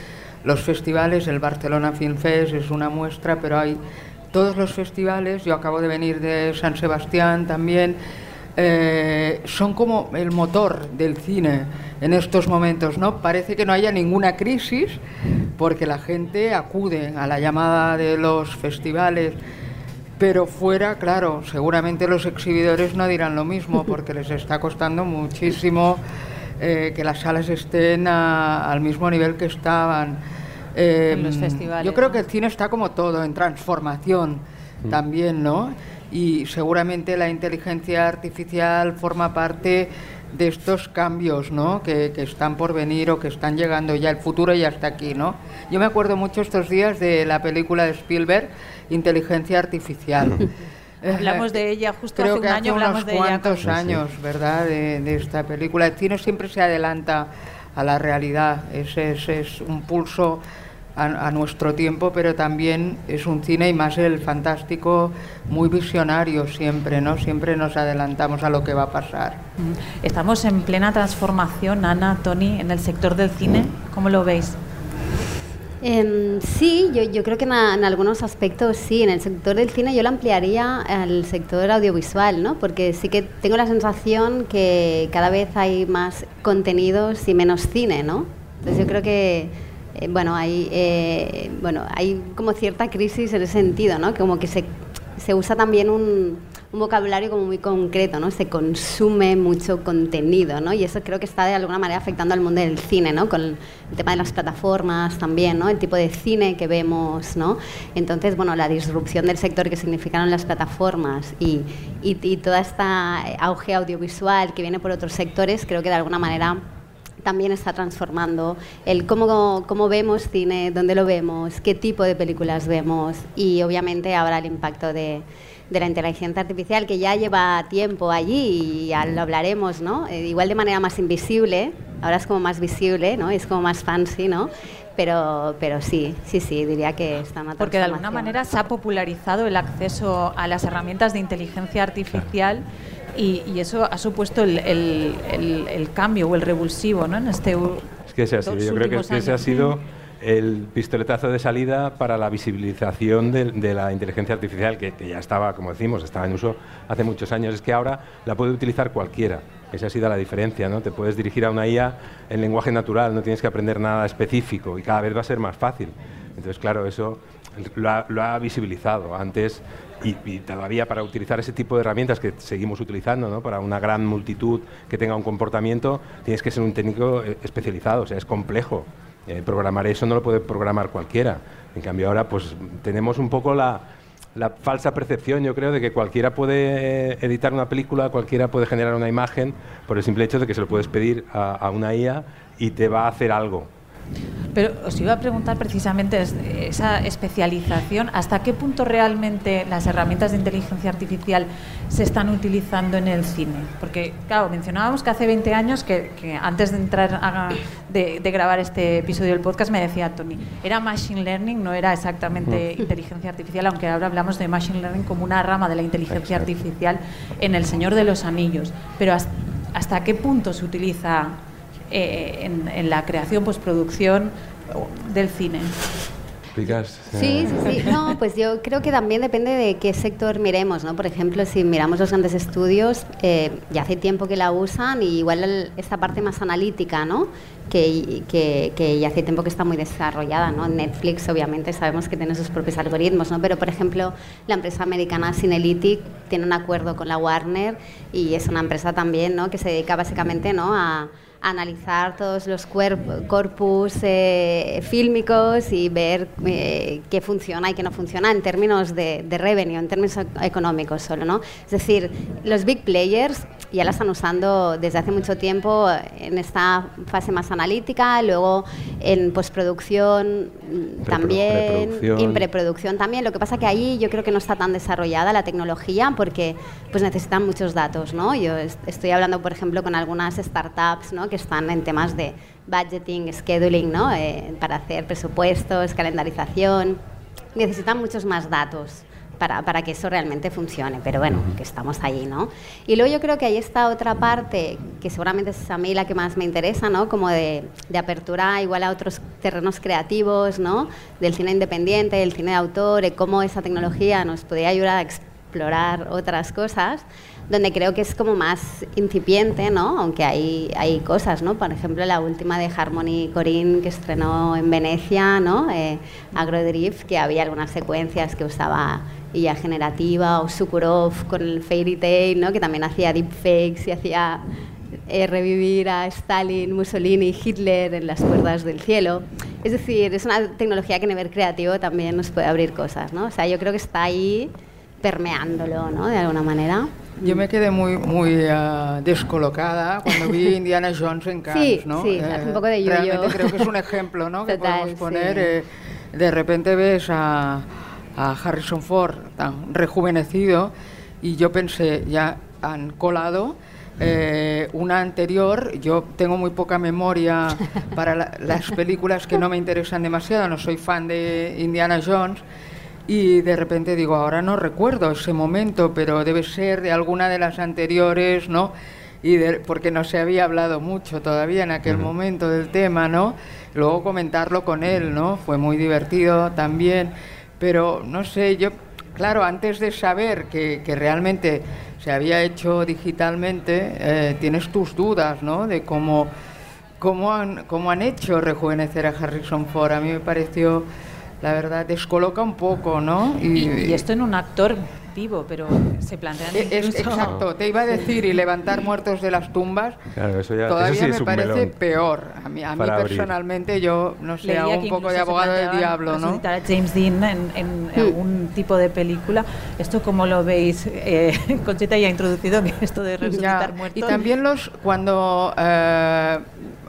[0.43, 3.77] los festivales, el Barcelona Film Fest es una muestra, pero hay
[4.31, 5.45] todos los festivales.
[5.45, 7.95] Yo acabo de venir de San Sebastián también
[8.57, 11.65] eh, son como el motor del cine
[12.01, 13.21] en estos momentos, ¿no?
[13.21, 14.99] Parece que no haya ninguna crisis
[15.57, 19.33] porque la gente acude a la llamada de los festivales,
[20.17, 25.97] pero fuera, claro, seguramente los exhibidores no dirán lo mismo porque les está costando muchísimo
[26.59, 30.17] eh, que las salas estén a, al mismo nivel que estaban.
[30.75, 31.85] Eh, en los festivales.
[31.85, 34.39] Yo creo que el cine está como todo, en transformación
[34.83, 34.89] mm.
[34.89, 35.73] también, ¿no?
[36.11, 39.89] Y seguramente la inteligencia artificial forma parte
[40.33, 41.83] de estos cambios ¿no?
[41.83, 45.13] que, que, están por venir o que están llegando ya, el futuro ya está aquí.
[45.13, 45.35] ¿no?
[45.69, 48.49] Yo me acuerdo mucho estos días de la película de Spielberg,
[48.89, 50.49] Inteligencia Artificial.
[51.03, 53.21] hablamos de ella justo Creo hace un que año, hace hablamos unos de ella.
[53.21, 55.87] cuantos años, ¿verdad?, de, de, esta película.
[55.87, 57.27] El cine siempre se adelanta
[57.75, 60.41] a la realidad, ese, ese es un pulso
[60.95, 65.11] a, a, nuestro tiempo, pero también es un cine y más el fantástico
[65.49, 67.17] muy visionario siempre, ¿no?
[67.17, 69.35] Siempre nos adelantamos a lo que va a pasar.
[70.03, 73.65] Estamos en plena transformación, Ana, Tony, en el sector del cine.
[73.93, 74.55] ¿Cómo lo veis?
[75.83, 79.01] Eh, sí, yo, yo, creo que en, en, algunos aspectos sí.
[79.01, 82.59] En el sector del cine yo lo ampliaría al sector audiovisual, ¿no?
[82.59, 88.03] Porque sí que tengo la sensación que cada vez hay más contenidos y menos cine,
[88.03, 88.25] ¿no?
[88.59, 89.49] Entonces yo creo que
[89.95, 94.13] eh, bueno, hay, eh, bueno, hay como cierta crisis en ese sentido, ¿no?
[94.13, 94.63] Como que se,
[95.17, 96.39] se usa también un,
[96.71, 98.31] un, vocabulario como muy concreto, ¿no?
[98.31, 100.71] Se consume mucho contenido, ¿no?
[100.71, 103.27] Y eso creo que está de alguna manera afectando al mundo del cine, ¿no?
[103.27, 105.67] Con el tema de las plataformas también, ¿no?
[105.67, 107.57] El tipo de cine que vemos, ¿no?
[107.93, 111.61] Entonces, bueno, la disrupción del sector que significaron las plataformas y,
[112.01, 116.17] y, y toda esta auge audiovisual que viene por otros sectores, creo que de alguna
[116.17, 116.57] manera
[117.23, 122.67] también está transformando el cómo, cómo vemos cine, dónde lo vemos, qué tipo de películas
[122.67, 125.21] vemos y obviamente ahora el impacto de,
[125.71, 130.05] de la inteligencia artificial que ya lleva tiempo allí y ya lo hablaremos, ¿no?
[130.07, 133.29] Eh, igual de manera más invisible, ahora es como más visible, ¿no?
[133.29, 134.49] Es como más fancy, ¿no?
[134.97, 138.67] Pero, pero sí, sí, sí, diría que está una Porque de alguna manera se ha
[138.67, 142.63] popularizado el acceso a las herramientas de inteligencia artificial
[143.17, 147.17] y, y eso ha supuesto el, el, el, el cambio o el revulsivo ¿no?
[147.17, 147.55] en este
[148.07, 149.79] Es que es así, yo creo que, es que ese ha sido
[150.21, 155.19] el pistoletazo de salida para la visibilización de, de la inteligencia artificial, que, que, ya
[155.19, 156.55] estaba, como decimos, estaba en uso
[156.87, 157.55] hace muchos años.
[157.55, 159.41] Es que ahora la puede utilizar cualquiera.
[159.73, 160.81] Esa ha sido la diferencia, ¿no?
[160.81, 161.97] Te puedes dirigir a una IA
[162.29, 165.39] en lenguaje natural, no tienes que aprender nada específico y cada vez va a ser
[165.39, 165.89] más fácil.
[166.29, 167.19] Entonces, claro, eso
[167.75, 169.15] lo ha, visibilizado.
[169.15, 169.61] Antes
[170.03, 173.41] y, todavía para utilizar ese tipo de herramientas que seguimos utilizando, ¿no?
[173.41, 178.03] para una gran multitud que tenga un comportamiento, tienes que ser un técnico eh, especializado,
[178.03, 178.85] o sea, es complejo.
[179.27, 181.37] Eh, programar eso no lo puede programar cualquiera.
[181.75, 183.81] En cambio ahora pues tenemos un poco la,
[184.61, 189.09] falsa percepción, yo creo, de que cualquiera puede editar una película, cualquiera puede generar una
[189.09, 189.53] imagen
[189.87, 192.23] por el simple hecho de que se lo puedes pedir a, a una IA
[192.57, 193.67] y te va a hacer algo.
[194.53, 196.21] Pero os iba a preguntar precisamente
[196.67, 201.45] esa especialización, ¿hasta qué punto realmente las herramientas de inteligencia artificial
[201.87, 203.53] se están utilizando en el cine?
[203.79, 207.49] Porque, claro, mencionábamos que hace 20 años, que, que antes de entrar a,
[207.89, 211.93] de, de, grabar este episodio del podcast, me decía Tony, era machine learning, no era
[211.93, 216.35] exactamente inteligencia artificial, aunque ahora hablamos de machine learning como una rama de la inteligencia
[216.35, 216.99] artificial
[217.39, 218.73] en El Señor de los Anillos.
[218.99, 219.31] Pero ¿hasta,
[219.73, 221.29] hasta qué punto se utiliza
[221.91, 224.31] eh, en, en, la creación, postproducción
[225.13, 225.59] del cine.
[226.51, 226.99] ¿Explicas?
[227.11, 227.83] Sí, sí, sí.
[227.89, 230.97] No, pues yo creo que también depende de qué sector miremos, ¿no?
[230.97, 235.19] Por ejemplo, si miramos los grandes estudios, eh, ya hace tiempo que la usan y
[235.19, 237.29] igual el, esta parte más analítica, ¿no?
[237.69, 240.67] Que, que, que, ya hace tiempo que está muy desarrollada, ¿no?
[240.67, 243.39] Netflix, obviamente, sabemos que tiene sus propios algoritmos, ¿no?
[243.39, 244.11] Pero, por ejemplo,
[244.47, 247.77] la empresa americana Cinelytic tiene un acuerdo con la Warner
[248.11, 249.49] y es una empresa también, ¿no?
[249.49, 250.75] Que se dedica básicamente, ¿no?
[250.75, 251.07] A
[251.41, 258.31] analizar todos los corpus eh, fílmicos y ver eh, qué funciona y qué no funciona
[258.31, 261.41] en términos de, de, revenue, en términos económicos solo, ¿no?
[261.65, 262.11] Es decir,
[262.43, 265.87] los big players ya la están usando desde hace mucho tiempo
[266.19, 268.65] en esta fase más analítica, luego
[268.99, 270.51] en postproducción
[271.05, 272.19] también, preproducción.
[272.19, 273.23] en preproducción también.
[273.23, 276.55] Lo que pasa que ahí yo creo que no está tan desarrollada la tecnología porque
[276.91, 278.35] pues necesitan muchos datos, ¿no?
[278.35, 281.29] Yo estoy hablando, por ejemplo, con algunas startups, ¿no?
[281.31, 282.33] Que están en temas de
[282.67, 284.11] budgeting, scheduling, ¿no?
[284.13, 286.97] Eh, para hacer presupuestos, calendarización.
[287.55, 289.03] Necesitan muchos más datos
[289.39, 292.49] para, para, que eso realmente funcione, pero bueno, que estamos allí, ¿no?
[292.85, 296.05] Y luego yo creo que ahí está otra parte, que seguramente es a mí la
[296.05, 297.07] que más me interesa, ¿no?
[297.07, 300.89] Como de, de apertura igual a otros terrenos creativos, ¿no?
[301.21, 305.01] Del cine independiente, del cine de autor, y cómo esa tecnología nos podría ayudar a
[305.01, 307.05] explorar otras cosas
[307.51, 309.99] donde creo que es como más incipiente, ¿no?
[309.99, 311.55] Aunque hay, hay cosas, ¿no?
[311.55, 315.69] Por ejemplo, la última de Harmony Corinne que estrenó en Venecia, ¿no?
[315.69, 315.99] Eh,
[316.33, 319.01] Agrodrift, que había algunas secuencias que usaba
[319.33, 322.53] IA generativa, o Sukurov con el Fairy Tail, ¿no?
[322.53, 324.39] Que también hacía deepfakes y hacía
[325.09, 329.23] eh, revivir a Stalin, Mussolini, Hitler en las cuerdas del cielo.
[329.65, 333.25] Es decir, es una tecnología que a nivel creativo también nos puede abrir cosas, ¿no?
[333.25, 334.49] O sea, yo creo que está ahí
[335.01, 336.07] permeándolo, ¿no?
[336.07, 336.87] De alguna manera.
[337.23, 342.01] Yo me quedé muy, muy uh, descolocada cuando vi Indiana Jones en Cannes, sí, ¿no?
[342.01, 342.83] Sí, eh, un poco de.
[342.83, 344.39] Realmente creo que es un ejemplo, ¿no?
[344.45, 345.35] Total, que podemos poner.
[345.35, 345.41] Sí.
[345.43, 345.63] Eh,
[346.17, 347.61] de repente ves a,
[348.17, 350.71] a, Harrison Ford tan rejuvenecido
[351.21, 353.55] y yo pensé, ya han colado
[353.99, 355.79] eh, una anterior.
[355.79, 357.49] Yo tengo muy poca memoria
[357.95, 362.41] para la, las películas que no me interesan demasiado, no soy fan de Indiana Jones
[363.11, 367.39] y de repente digo, ahora no recuerdo ese momento, pero debe ser de alguna de
[367.39, 368.71] las anteriores, ¿no?
[369.21, 372.03] Y de, porque no se había hablado mucho todavía en aquel uh -huh.
[372.03, 373.35] momento del tema, ¿no?
[373.73, 375.35] Luego comentarlo con él, ¿no?
[375.35, 377.11] Fue muy divertido también,
[377.59, 378.69] pero no sé, yo,
[379.13, 381.63] claro, antes de saber que, que realmente
[381.99, 385.67] se había hecho digitalmente, eh, tienes tus dudas, ¿no?
[385.67, 386.27] De cómo,
[386.97, 389.91] cómo, han, cómo han hecho rejuvenecer a Harrison Ford.
[389.91, 390.85] A mí me pareció
[391.41, 393.35] la verdad descoloca un poco, ¿no?
[393.41, 394.77] Y, y esto en un actor
[395.15, 395.67] vivo, pero
[395.99, 397.09] se plantean es, incluso...
[397.09, 401.07] Exacto, te iba a decir, y levantar muertos de las tumbas, claro, eso ya, todavía
[401.07, 402.23] eso sí me parece peor.
[402.43, 406.17] A mí, a mí personalmente, yo, no sé, hago un poco de abogado del diablo,
[406.17, 406.41] ¿no?
[406.43, 407.99] a James Dean en, en sí.
[407.99, 409.45] algún tipo de película.
[409.77, 410.87] ¿Esto cómo lo veis?
[410.87, 413.97] Eh, Conchita ya ha introducido que esto de resucitar ya, muertos...
[413.97, 415.53] Y también los, cuando...
[415.57, 416.39] Eh,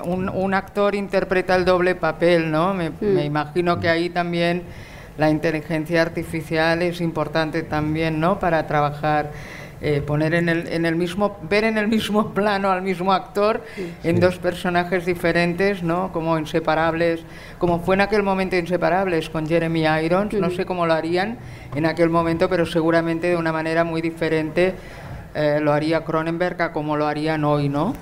[0.04, 2.74] un, un actor interpreta el doble papel, ¿no?
[2.74, 2.94] Me, Mm.
[3.00, 4.62] me imagino que ahí también
[5.18, 8.38] la inteligencia artificial es importante también, ¿no?
[8.38, 9.30] Para trabajar,
[9.82, 13.62] eh, poner en el, en el mismo, ver en el mismo plano al mismo actor
[14.04, 16.12] en dos personajes diferentes, ¿no?
[16.12, 17.20] Como inseparables,
[17.58, 21.36] como fue en aquel momento inseparables con Jeremy Irons, no sé cómo lo harían
[21.74, 24.74] en aquel momento, pero seguramente de una manera muy diferente
[25.34, 27.94] eh, lo haría Cronenberg a como lo harían hoy, ¿no?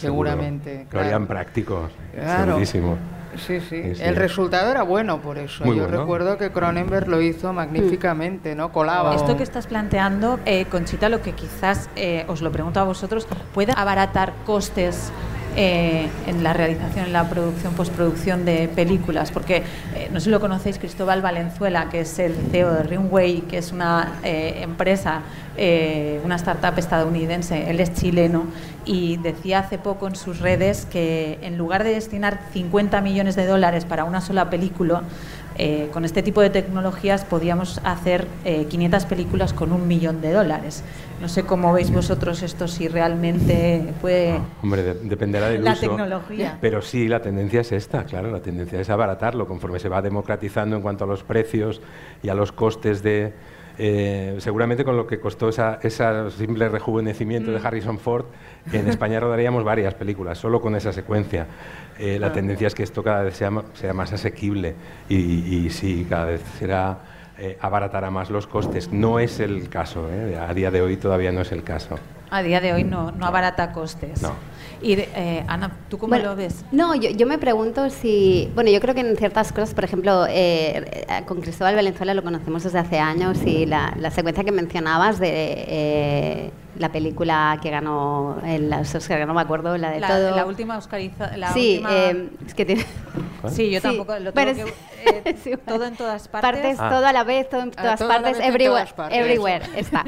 [0.00, 0.86] Seguramente.
[0.90, 1.26] Lo harían claro.
[1.28, 1.90] prácticos.
[2.14, 2.44] Claro.
[2.52, 2.96] Segurísimo.
[3.36, 4.02] Sí, sí, Sí, sí.
[4.02, 5.64] El resultado era bueno por eso.
[5.64, 6.00] Muy Yo bueno.
[6.00, 8.72] recuerdo que Cronenberg lo hizo magníficamente, ¿no?
[8.72, 9.14] Colaba.
[9.14, 13.26] Esto que estás planteando, eh, Conchita, lo que quizás eh, os lo pregunto a vosotros,
[13.54, 15.10] ¿puede abaratar costes
[15.56, 19.30] eh, en la realización, en la producción, postproducción de películas?
[19.30, 19.62] Porque
[19.94, 23.58] eh, no sé si lo conocéis, Cristóbal Valenzuela, que es el CEO de Ringway, que
[23.58, 25.22] es una eh, empresa,
[26.24, 28.46] una startup estadounidense, él es chileno,
[28.86, 33.44] y decía hace poco en sus redes que en lugar de destinar 50 millones de
[33.44, 35.02] dólares para una sola película,
[35.92, 40.82] con este tipo de tecnologías podíamos hacer eh, 500 películas con un millón de dólares.
[41.22, 44.40] No sé cómo veis vosotros esto, si realmente puede...
[44.60, 45.80] Hombre, de- dependerá del La uso.
[45.88, 46.58] tecnología.
[46.60, 50.74] Pero sí, la tendencia es esta, claro, la tendencia es abaratarlo conforme se va democratizando
[50.74, 51.80] en cuanto a los precios
[52.24, 53.32] y a los costes de...
[53.78, 57.54] eh, seguramente con lo que costó esa, ese simple rejuvenecimiento Mm.
[57.54, 58.24] de Harrison Ford,
[58.72, 61.46] en España rodaríamos varias películas, solo con esa secuencia.
[62.00, 64.74] Eh, la tendencia es que esto cada vez sea más asequible
[65.08, 66.98] y, y sí, cada vez será...
[67.38, 68.92] eh, abaratará más los costes.
[68.92, 70.36] No es el caso, ¿eh?
[70.38, 71.98] a día de hoy todavía no es el caso.
[72.30, 74.22] A día de hoy no, no abarata costes.
[74.22, 74.32] No.
[74.80, 76.64] Y de- eh, Ana, ¿tú cómo Bueno, lo ves?
[76.72, 80.24] No, yo, yo me pregunto si, bueno, yo creo que en ciertas cosas, por ejemplo,
[80.28, 85.20] eh, con Cristóbal Valenzuela lo conocemos desde hace años y la, la secuencia que mencionabas
[85.20, 85.28] de
[85.68, 90.34] eh, la película que ganó, el Oscar, no me acuerdo, la de La, todo.
[90.34, 91.36] la última Oscariza...
[91.36, 92.84] La sí, última- eh, es que tiene...
[93.50, 94.74] sí, yo sí, tampoco lo tengo que...
[95.04, 95.62] eh, sí, bueno.
[95.66, 96.50] todo en todas partes.
[96.52, 96.88] Partes, Ah.
[96.90, 99.18] todo a la vez, todo en Ah, todas partes, vez en everywhere, todas partes.
[99.18, 100.04] everywhere está.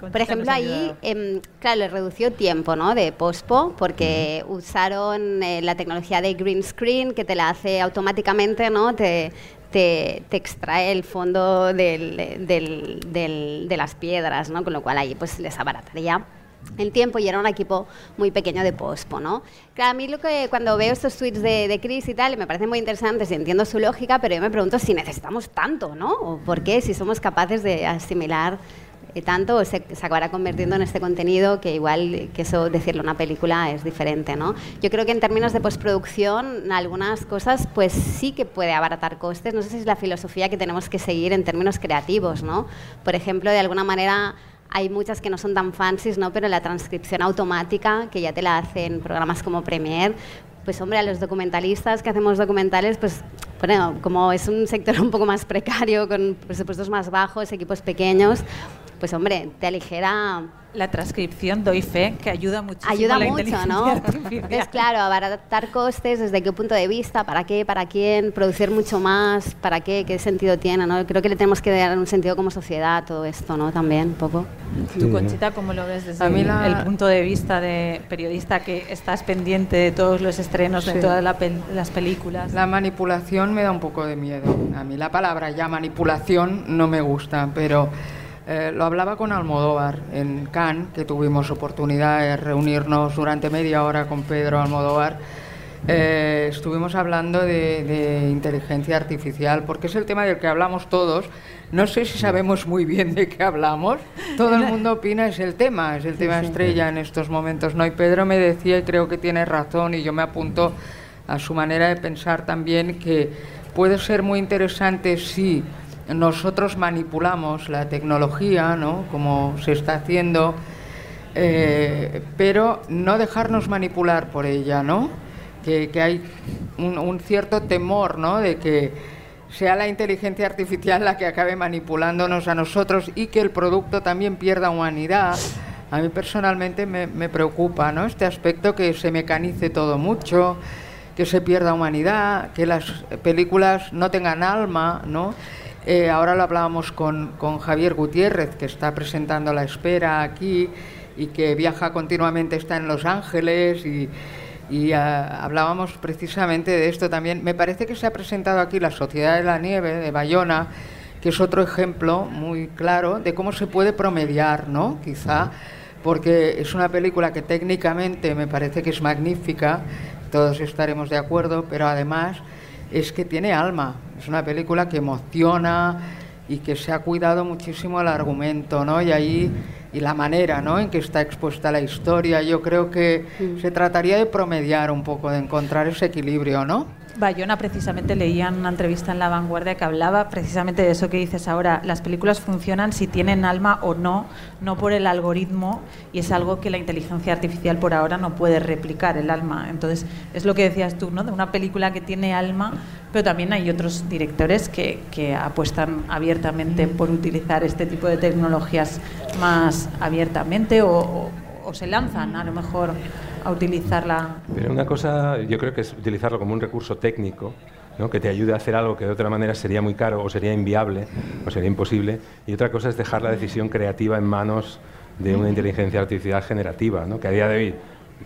[0.00, 2.94] Por ejemplo, ahí, em, claro, le redució tiempo, ¿no?
[2.94, 8.70] De pospo, porque usaron eh, la tecnología de green screen que te la hace automáticamente,
[8.70, 8.94] ¿no?
[8.94, 9.32] Te,
[9.70, 12.16] te, te extrae el fondo del,
[12.46, 14.64] del- del- de las piedras, ¿no?
[14.64, 16.24] Con lo cual ahí pues les abarataría
[16.76, 19.42] el tiempo y era un equipo muy pequeño de pospo, ¿no?
[19.74, 22.46] Claro, a mí lo que cuando veo estos tweets de, de Chris y tal, me
[22.46, 26.12] parecen muy interesantes y entiendo su lógica, pero yo me pregunto si necesitamos tanto, ¿no?
[26.12, 26.80] ¿O por qué?
[26.80, 28.58] Si somos capaces de asimilar
[29.14, 33.02] eh, tanto o se, se acabará convirtiendo en este contenido que igual que eso decirlo
[33.02, 34.54] una película es diferente, ¿no?
[34.82, 39.54] Yo creo que en términos de postproducción algunas cosas pues sí que puede abaratar costes,
[39.54, 42.66] no sé si es la filosofía que tenemos que seguir en términos creativos, ¿no?
[43.02, 44.34] Por ejemplo, de alguna manera
[44.70, 46.32] hay muchas que no son tan fancies, ¿no?
[46.32, 50.14] Pero la transcripción automática, que ya te la hacen programas como Premiere,
[50.64, 53.22] pues hombre, a los documentalistas que hacemos documentales, pues
[53.58, 58.40] bueno, como es un sector un poco más precario, con presupuestos más bajos, equipos pequeños,
[58.98, 60.42] pues hombre, te aligera
[60.74, 63.86] La transcripción, doy fe, que ayuda muchísimo ayuda la mucho, inteligencia ¿no?
[63.86, 64.32] artificial.
[64.44, 69.00] Entonces, claro, abaratar costes, desde qué punto de vista, para qué, para quién, producir mucho
[69.00, 71.06] más, para qué, qué sentido tiene, ¿no?
[71.06, 73.72] Creo que le tenemos que dar un sentido como sociedad a todo esto, ¿no?
[73.72, 74.44] También, un poco.
[74.98, 79.22] Tú, Conchita, ¿cómo lo ves desde la- el punto de vista de periodista que estás
[79.22, 81.00] pendiente de todos los estrenos, de Sí.
[81.00, 82.52] todas la pel- las películas?
[82.52, 84.54] La manipulación me da un poco de miedo.
[84.76, 87.88] A mí la palabra ya manipulación no me gusta, pero
[88.50, 94.06] eh, lo hablaba con Almodóvar en Cannes, que tuvimos oportunidad de reunirnos durante media hora
[94.06, 95.18] con Pedro Almodóvar.
[95.86, 101.26] Eh, estuvimos hablando de, de inteligencia artificial, porque es el tema del que hablamos todos.
[101.72, 103.98] No sé si sabemos muy bien de qué hablamos.
[104.38, 107.74] Todo el mundo opina, es el tema, es el tema estrella en estos momentos.
[107.74, 107.84] ¿no?
[107.84, 110.72] Y Pedro me decía, y creo que tiene razón, y yo me apunto
[111.26, 113.30] a su manera de pensar también, que
[113.74, 115.62] puede ser muy interesante si
[116.08, 119.04] nosotros manipulamos la tecnología, ¿no?
[119.10, 120.54] como se está haciendo,
[121.34, 125.10] eh, pero no dejarnos manipular por ella, ¿no?
[125.64, 126.22] Que, que hay
[126.78, 128.38] un, un cierto temor, ¿no?
[128.38, 128.92] De que
[129.50, 134.36] sea la inteligencia artificial la que acabe manipulándonos a nosotros y que el producto también
[134.36, 135.36] pierda humanidad.
[135.90, 138.06] A mí personalmente me, me preocupa, ¿no?
[138.06, 140.56] Este aspecto que se mecanice todo mucho,
[141.16, 142.84] que se pierda humanidad, que las
[143.22, 145.34] películas no tengan alma, ¿no?
[145.90, 150.68] Eh, ahora lo hablábamos con, con Javier Gutiérrez, que está presentando La Espera aquí
[151.16, 157.42] y que viaja continuamente, está en Los Ángeles y, ah, hablábamos precisamente de esto también.
[157.42, 160.66] Me parece que se ha presentado aquí La Sociedad de la Nieve de Bayona,
[161.22, 164.98] que es otro ejemplo muy claro de cómo se puede promediar, ¿no?
[165.02, 165.52] Quizá
[166.04, 169.80] porque es una película que técnicamente me parece que es magnífica,
[170.30, 172.36] todos estaremos de acuerdo, pero además
[172.92, 174.02] es que tiene alma.
[174.18, 176.00] Es una película que emociona
[176.48, 179.00] y que se ha cuidado muchísimo el argumento, ¿no?
[179.02, 179.50] Y ahí
[179.92, 180.78] y la manera, ¿no?
[180.78, 182.42] En que está expuesta la historia.
[182.42, 183.60] Yo creo que Mm.
[183.60, 186.86] se trataría de promediar un poco, de encontrar ese equilibrio, ¿no?
[187.18, 191.16] Bayona precisamente leía en una entrevista en La Vanguardia que hablaba precisamente de eso que
[191.16, 191.82] dices ahora.
[191.84, 194.26] Las películas funcionan si tienen alma o no,
[194.60, 195.80] no por el algoritmo,
[196.12, 199.66] y es algo que la inteligencia artificial por ahora no puede replicar, el alma.
[199.68, 201.24] Entonces, es lo que decías tú, ¿no?
[201.24, 202.74] De una película que tiene alma,
[203.12, 204.98] pero también hay otros directores que,
[205.34, 209.00] apuestan abiertamente por utilizar este tipo de tecnologías
[209.40, 211.30] más abiertamente o
[211.72, 212.94] se lanzan a lo mejor
[213.44, 214.36] a utilizarla.
[214.54, 217.54] Pero una cosa, yo creo que es utilizarlo como un recurso técnico,
[217.98, 218.10] ¿no?
[218.10, 220.52] que te ayude a hacer algo que de otra manera sería muy caro o sería
[220.52, 221.06] inviable
[221.46, 222.20] o sería imposible.
[222.46, 224.80] Y otra cosa es dejar la decisión creativa en manos
[225.18, 227.18] de una inteligencia artificial generativa, ¿no?
[227.18, 227.74] que a día de hoy,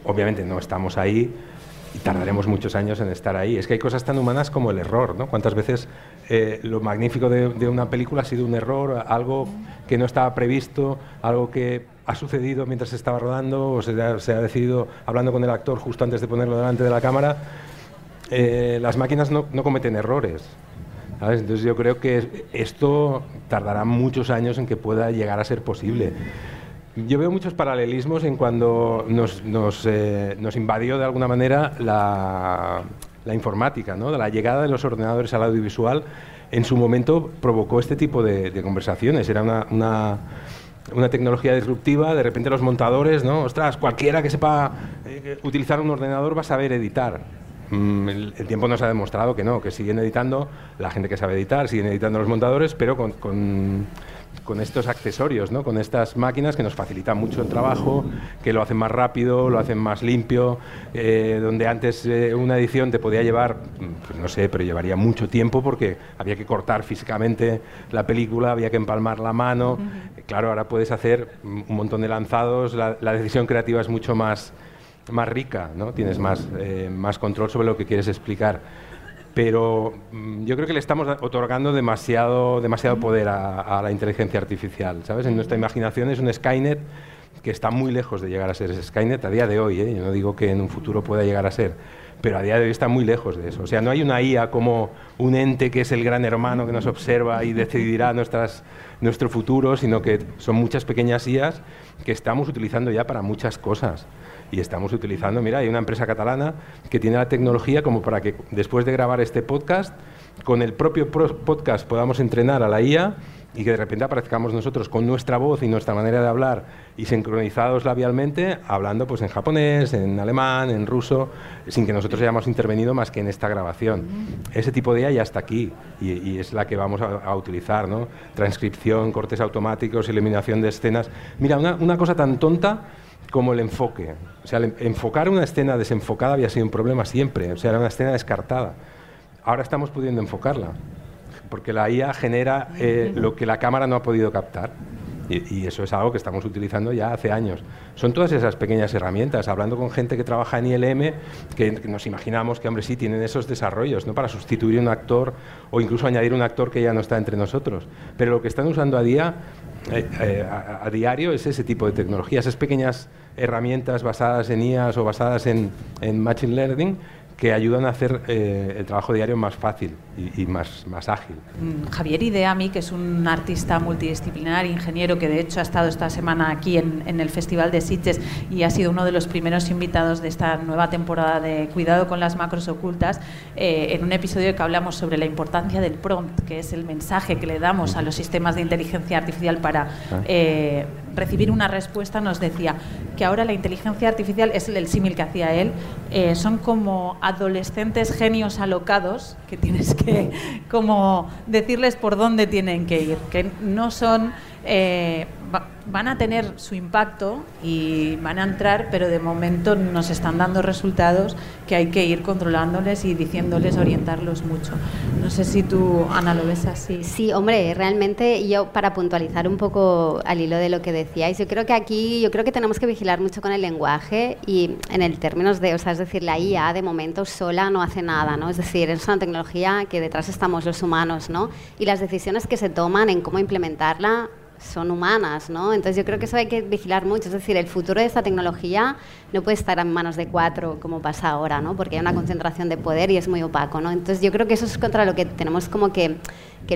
[0.04, 1.34] obviamente, no estamos ahí
[1.94, 3.56] y tardaremos muchos años en estar ahí.
[3.56, 5.26] Es que hay cosas tan humanas como el error, ¿no?
[5.26, 5.88] ¿Cuántas veces
[6.28, 9.46] eh, lo magnífico de, de una película ha sido un error, algo
[9.86, 14.18] que no estaba previsto, algo que ha sucedido mientras se estaba rodando o se ha,
[14.18, 17.36] se ha decidido hablando con el actor justo antes de ponerlo delante de la cámara?
[18.30, 20.42] Eh, las máquinas no, no cometen errores.
[21.20, 21.40] ¿sabes?
[21.40, 26.12] Entonces yo creo que esto tardará muchos años en que pueda llegar a ser posible.
[26.96, 32.82] Yo veo muchos paralelismos en cuando nos, nos, eh, nos invadió de alguna manera la,
[33.24, 34.10] la informática, ¿no?
[34.10, 36.04] la llegada de los ordenadores al audiovisual
[36.50, 39.28] en su momento provocó este tipo de, de conversaciones.
[39.28, 40.18] Era una, una,
[40.94, 43.42] una tecnología disruptiva, de repente los montadores, ¿no?
[43.42, 44.72] Ostras, cualquiera que sepa
[45.06, 47.20] eh, utilizar un ordenador va a saber editar.
[47.70, 51.16] Mm, el, el tiempo nos ha demostrado que no, que siguen editando la gente que
[51.16, 53.86] sabe editar, siguen editando los montadores, pero con, con,
[54.52, 55.64] con estos accesorios, ¿no?
[55.64, 58.04] con estas máquinas que nos facilitan mucho el trabajo,
[58.44, 60.58] que lo hacen más rápido, lo hacen más limpio,
[60.92, 64.94] eh, donde antes eh, una edición te podía llevar, mm, pues no sé, pero llevaría
[64.94, 67.62] mucho tiempo porque había que cortar físicamente
[67.92, 69.78] la película, había que empalmar la mano.
[70.26, 74.14] Claro, ahora puedes hacer mm, un montón de lanzados, la, la decisión creativa es mucho
[74.14, 74.52] más
[75.10, 75.92] más rica, ¿no?
[75.92, 78.60] Tienes más, eh, más control sobre lo que quieres explicar.
[79.34, 85.02] Pero mm, yo creo que le estamos otorgando demasiado, demasiado poder a, la inteligencia artificial,
[85.04, 85.26] ¿sabes?
[85.26, 86.78] En nuestra imaginación es un Skynet
[87.42, 89.94] que está muy lejos de llegar a ser ese Skynet a día de hoy, ¿eh?
[89.94, 91.74] Yo no digo que en un futuro pueda llegar a ser,
[92.20, 93.62] pero a día de hoy está muy lejos de eso.
[93.62, 96.72] O sea, no hay una IA como un ente que es el gran hermano que
[96.72, 101.62] nos observa y decidirá nuestro futuro, sino que son muchas pequeñas IAs
[102.04, 104.06] que estamos utilizando ya para muchas cosas.
[104.52, 106.54] Y estamos utilizando, mira, hay una empresa catalana
[106.90, 109.94] que tiene la tecnología como para que después de grabar este podcast,
[110.44, 113.16] con el propio pro- podcast podamos entrenar a la IA
[113.54, 116.64] y que de repente aparezcamos nosotros con nuestra voz y nuestra manera de hablar
[116.98, 121.30] y sincronizados labialmente, hablando pues en japonés, en alemán, en ruso,
[121.68, 124.04] sin que nosotros hayamos intervenido más que en esta grabación.
[124.52, 127.34] Ese tipo de IA ya está aquí y, y es la que vamos a, a
[127.36, 128.08] utilizar, ¿no?
[128.34, 131.10] Transcripción, cortes automáticos, eliminación de escenas.
[131.38, 132.80] Mira, una, una cosa tan tonta
[133.32, 134.14] como el enfoque.
[134.44, 137.50] O sea, enfocar una escena desenfocada había sido un problema siempre.
[137.50, 138.74] O sea, era una escena descartada.
[139.42, 140.72] Ahora estamos pudiendo enfocarla,
[141.48, 144.70] porque la IA genera eh, lo que la cámara no ha podido captar.
[145.28, 147.64] Y, y eso es algo que estamos utilizando ya hace años.
[147.94, 149.48] Son todas esas pequeñas herramientas.
[149.48, 151.14] Hablando con gente que trabaja en ILM,
[151.56, 154.14] que, que nos imaginamos que, hombre, sí, tienen esos desarrollos, ¿no?
[154.14, 155.32] Para sustituir un actor
[155.70, 157.88] o incluso añadir un actor que ya no está entre nosotros.
[158.18, 159.34] Pero lo que están usando a día
[159.90, 164.96] eh, eh, a, diario es ese tipo de tecnología, esas pequeñas herramientas basadas en IAS
[164.96, 166.98] o basadas en, en Machine Learning
[167.36, 171.36] que ayudan a hacer eh, el trabajo diario más fácil y, y más, más ágil.
[171.60, 176.10] Mm, Javier Ideami, que es un artista multidisciplinar, ingeniero, que de hecho ha estado esta
[176.10, 179.70] semana aquí en, en el Festival de Sitges y ha sido uno de los primeros
[179.70, 183.20] invitados de esta nueva temporada de Cuidado con las macros ocultas,
[183.56, 187.38] eh, en un episodio que hablamos sobre la importancia del prompt, que es el mensaje
[187.38, 189.88] que le damos a los sistemas de inteligencia artificial para
[190.26, 192.76] eh, recibir una respuesta, nos decía
[193.16, 195.72] que ahora la inteligencia artificial, es el, símil que hacía él,
[196.10, 200.30] eh, son como adolescentes genios alocados que tienes que
[200.70, 204.32] como decirles por dónde tienen que ir, que no son
[204.64, 205.26] eh,
[205.86, 210.62] van a tener su impacto y van a entrar, pero de momento nos están dando
[210.62, 214.72] resultados que hay que ir controlándoles y diciéndoles, orientarlos mucho.
[215.20, 217.02] No sé si tú, Ana, lo ves así.
[217.04, 221.46] Sí, hombre, realmente yo para puntualizar un poco al hilo de lo que decíais, yo
[221.46, 225.02] creo que aquí yo creo que tenemos que vigilar mucho con el lenguaje y en
[225.02, 228.36] el términos de, o sea, es decir, la IA de momento sola no hace nada,
[228.36, 228.48] ¿no?
[228.48, 231.50] Es decir, es una tecnología que detrás estamos los humanos, ¿no?
[231.78, 234.28] Y las decisiones que se toman en cómo implementarla
[234.62, 235.72] son humanas, ¿no?
[235.72, 238.22] Entonces yo creo que eso hay que vigilar mucho, es decir, el futuro de esta
[238.22, 238.96] tecnología
[239.32, 241.76] no puede estar en manos de cuatro como pasa ahora, ¿no?
[241.76, 243.90] Porque hay una concentración de poder y es muy opaco, ¿no?
[243.90, 246.16] Entonces yo creo que eso es contra lo que tenemos como que,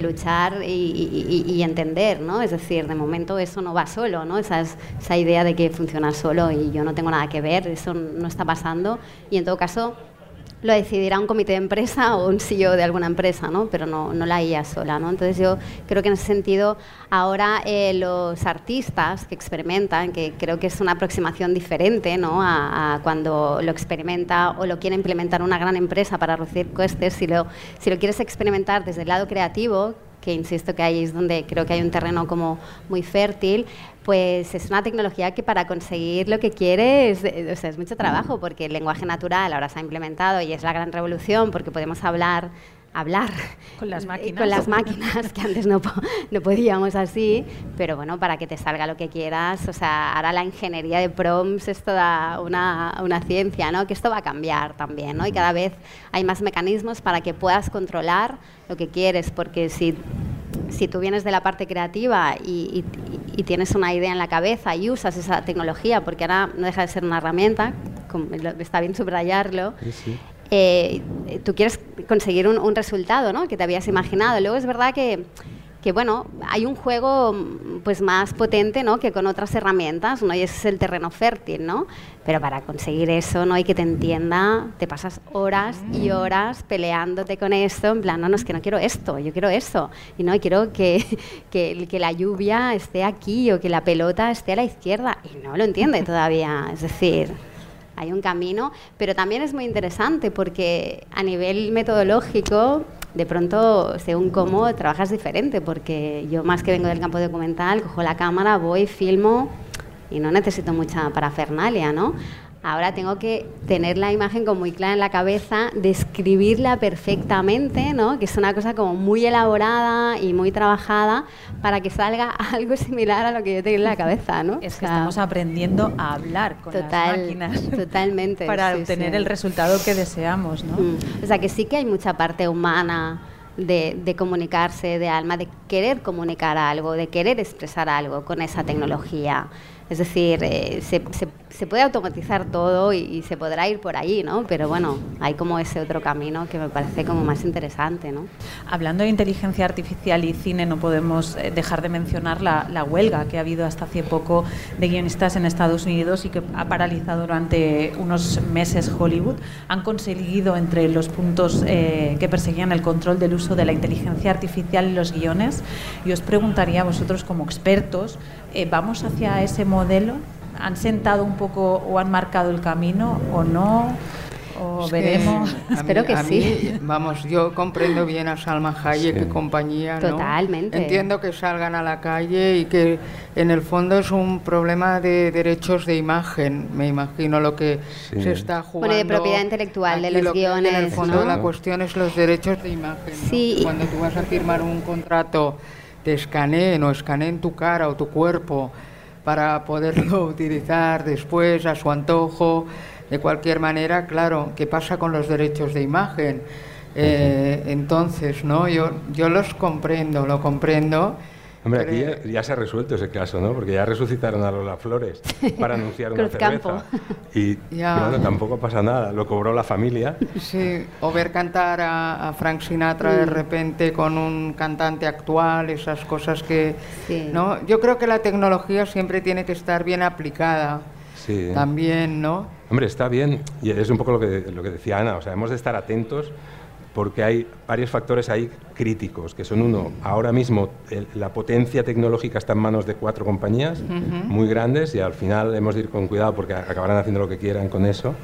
[0.02, 2.42] luchar y, entender, ¿no?
[2.42, 4.36] Es decir, de momento eso no va solo, ¿no?
[4.36, 7.66] Esa, es- esa idea de que funciona solo y yo no tengo nada que ver,
[7.66, 8.98] eso no está pasando
[9.30, 9.96] y en todo caso
[10.66, 13.66] lo decidirá un comité de empresa o un CEO de alguna empresa, ¿no?
[13.66, 14.98] pero no, no la IA sola.
[14.98, 15.08] ¿no?
[15.08, 16.76] Entonces yo creo que en ese sentido
[17.08, 22.42] ahora eh, los artistas que experimentan, que creo que es una aproximación diferente ¿no?
[22.42, 27.14] a, a cuando lo experimenta o lo quiere implementar una gran empresa para reducir costes,
[27.14, 27.46] si lo,
[27.78, 29.94] si lo quieres experimentar desde el lado creativo,
[30.26, 32.58] que insisto que ahí es donde creo que hay un terreno como
[32.88, 33.64] muy fértil,
[34.02, 38.72] pues es una tecnología que para conseguir lo que quiere es, mucho trabajo, porque el
[38.72, 42.50] lenguaje natural ahora se ha implementado y es la gran revolución, porque podemos hablar
[42.94, 43.30] hablar
[43.78, 44.40] Con las máquinas.
[44.40, 45.82] con las máquinas que antes no,
[46.30, 47.44] no podíamos así
[47.76, 51.10] pero bueno para que te salga lo que quieras o sea ahora la ingeniería de
[51.10, 55.32] prompts es toda una, una ciencia no que esto va a cambiar también no y
[55.32, 55.72] cada vez
[56.12, 59.94] hay más mecanismos para que puedas controlar lo que quieres porque si
[60.70, 62.84] si tú vienes de la parte creativa y, y-
[63.40, 66.80] y tienes una idea en la cabeza y usas esa tecnología, porque ahora no deja
[66.80, 67.74] de ser una herramienta,
[68.58, 69.74] está bien subrayarlo,
[70.50, 71.02] eh,
[71.44, 73.48] tú quieres conseguir un, un resultado ¿no?
[73.48, 74.40] que te habías imaginado.
[74.40, 75.24] Luego es verdad que,
[75.82, 77.34] que, bueno, hay un juego
[77.84, 78.98] pues, más potente ¿no?
[78.98, 80.34] que con otras herramientas, ¿no?
[80.34, 81.86] y ese es el terreno fértil, ¿no?
[82.24, 83.54] Pero para conseguir eso, ¿no?
[83.54, 88.28] hay que te entienda, te pasas horas y horas peleándote con esto, en plan, no,
[88.28, 91.04] no, es que no quiero esto, yo quiero eso, y no, quiero que,
[91.50, 95.36] que, que la lluvia esté aquí o que la pelota esté a la izquierda, y
[95.44, 97.32] no lo entiende todavía, es decir
[97.96, 102.84] hay un camino, pero también es muy interesante porque a nivel metodológico,
[103.14, 108.02] de pronto, según cómo, trabajas diferente, porque yo más que vengo del campo documental, cojo
[108.02, 109.50] la cámara, voy, filmo
[110.10, 112.14] y no necesito mucha parafernalia, ¿no?
[112.62, 118.18] Ahora tengo que tener la imagen como muy clara en la cabeza, describirla perfectamente, ¿no?
[118.18, 121.26] Que es una cosa como muy elaborada y muy trabajada
[121.62, 124.58] para que salga algo similar a lo que yo tengo en la cabeza, ¿no?
[124.62, 129.10] Es O que estamos aprendiendo a hablar con Total, las máquinas totalmente, para sí, obtener
[129.10, 129.16] sí.
[129.16, 130.76] el resultado que deseamos, ¿no?
[130.76, 130.96] Mm.
[131.22, 133.20] O sea que sí que hay mucha parte humana
[133.56, 138.64] de, de comunicarse, de alma, de querer comunicar algo, de querer expresar algo con esa
[138.64, 139.46] tecnología.
[139.88, 143.96] Es decir, eh, se, se- se puede automatizar todo y, y se podrá ir por
[143.96, 144.44] ahí, ¿no?
[144.46, 148.26] Pero bueno, hay como ese otro camino que me parece como más interesante, ¿no?
[148.68, 153.24] Hablando de inteligencia artificial y cine, no podemos eh, dejar de mencionar la, la huelga
[153.26, 154.44] que ha habido hasta hace poco
[154.78, 159.36] de guionistas en Estados Unidos y que ha paralizado durante unos meses Hollywood.
[159.68, 164.30] Han conseguido entre los puntos eh, que perseguían el control del uso de la inteligencia
[164.30, 165.62] artificial en los guiones.
[166.04, 168.18] Y os preguntaría a vosotros como expertos,
[168.54, 170.14] eh, ¿vamos hacia ese modelo?
[170.58, 173.94] ¿Han sentado un poco o han marcado el camino o no?
[174.58, 175.54] ¿O Es que veremos?
[175.70, 176.70] Espero mí- que sí.
[176.72, 179.22] mí, vamos, yo comprendo bien a Salma Hayek Sí.
[179.24, 180.12] y compañía, ¿no?
[180.12, 180.78] Totalmente.
[180.78, 182.98] Entiendo que salgan a la calle y que
[183.34, 187.80] en el fondo es un problema de derechos de imagen, me imagino lo que
[188.10, 188.22] Sí.
[188.22, 188.94] se está jugando.
[188.94, 191.24] Bueno, de propiedad intelectual de los lo que hay En el guiones, fondo ¿no?
[191.26, 193.12] la cuestión es los derechos de imagen.
[193.24, 193.28] ¿no?
[193.28, 193.60] Sí.
[193.62, 195.58] Cuando tú vas a firmar un contrato,
[196.06, 198.70] te escaneen o escaneen tu cara o tu cuerpo
[199.24, 202.66] para poderlo utilizar después a su antojo.
[203.10, 206.42] De cualquier manera, claro, ¿qué pasa con los derechos de imagen?
[206.94, 208.68] Eh, entonces, ¿no?
[208.68, 211.16] Yo, yo los comprendo, lo comprendo.
[211.66, 213.52] Hombre, aquí ya, ya se ha resuelto ese caso, ¿no?
[213.52, 215.20] Porque ya resucitaron a Lola Flores
[215.58, 216.84] para anunciar una cerveza.
[217.34, 217.98] Y Ya.
[218.08, 220.16] bueno, tampoco pasa nada, lo cobró la familia.
[220.40, 226.04] Sí, o ver cantar a, a Frank Sinatra de repente con un cantante actual, esas
[226.04, 226.76] cosas que...
[227.08, 227.28] Sí.
[227.32, 227.66] ¿no?
[227.66, 230.82] Yo creo que la tecnología siempre tiene que estar bien aplicada
[231.16, 231.50] Sí.
[231.52, 232.46] también, ¿no?
[232.70, 235.32] Hombre, está bien, y es un poco lo que, lo que decía Ana, o sea,
[235.32, 236.30] hemos de estar atentos
[236.96, 242.38] porque hay varios factores ahí críticos, que son uno, ahora mismo el- la potencia tecnológica
[242.38, 243.82] está en manos de cuatro compañías
[244.26, 247.36] muy grandes y al final hemos de ir con cuidado porque acabarán haciendo lo que
[247.36, 248.14] quieran con eso.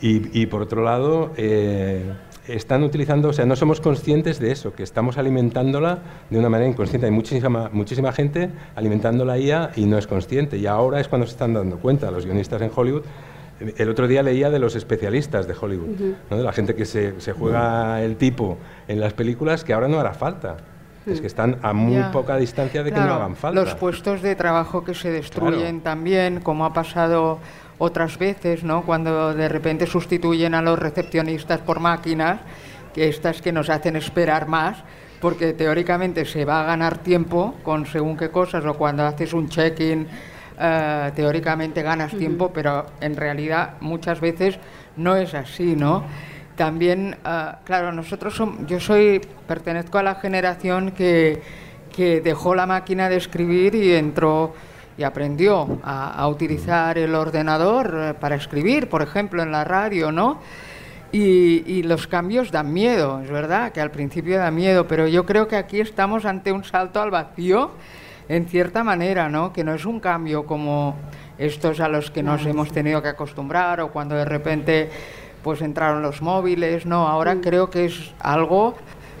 [0.00, 2.12] Y, y por otro lado, eh,
[2.48, 5.98] están utilizando, o sea, no somos conscientes de eso, que estamos alimentándola
[6.30, 7.06] de una manera inconsciente.
[7.06, 10.56] Hay muchísima, muchísima gente alimentando la IA y no es consciente.
[10.56, 13.02] Y ahora es cuando se están dando cuenta los guionistas en Hollywood.
[13.60, 15.88] El otro día leía de los especialistas de Hollywood,
[16.30, 16.36] ¿no?
[16.36, 19.98] de la gente que se, se juega el tipo en las películas, que ahora no
[19.98, 20.56] hará falta.
[21.06, 22.10] Es que están a muy Ya.
[22.10, 23.60] poca distancia de que no hagan falta.
[23.60, 25.80] Los puestos de trabajo que se destruyen Claro.
[25.84, 27.38] también, como ha pasado
[27.78, 28.82] otras veces, ¿no?
[28.82, 32.40] Cuando de repente sustituyen a los recepcionistas por máquinas,
[32.92, 34.78] que estas que nos hacen esperar más,
[35.20, 39.48] porque teóricamente se va a ganar tiempo con según qué cosas o cuando haces un
[39.48, 40.08] check-in
[40.58, 44.58] eh, teóricamente ganas tiempo, pero en realidad muchas veces
[44.96, 46.04] no es así, ¿no?
[46.56, 51.42] También, eh, claro, nosotros yo soy, pertenezco a la generación que,
[51.94, 54.54] que dejó la máquina de escribir y entró
[54.96, 60.10] y aprendió a, a utilizar el ordenador eh, para escribir, por ejemplo, en la radio,
[60.10, 60.40] ¿no?
[61.12, 65.24] Y, y los cambios dan miedo, es verdad que al principio da miedo, pero yo
[65.24, 67.70] creo que aquí estamos ante un salto al vacío,
[68.28, 69.52] en cierta manera, ¿no?
[69.52, 70.96] Que no es un cambio como
[71.38, 74.90] estos a los que nos hemos tenido que acostumbrar o cuando de repente
[75.42, 78.74] pues entraron los móviles, no, ahora creo que es algo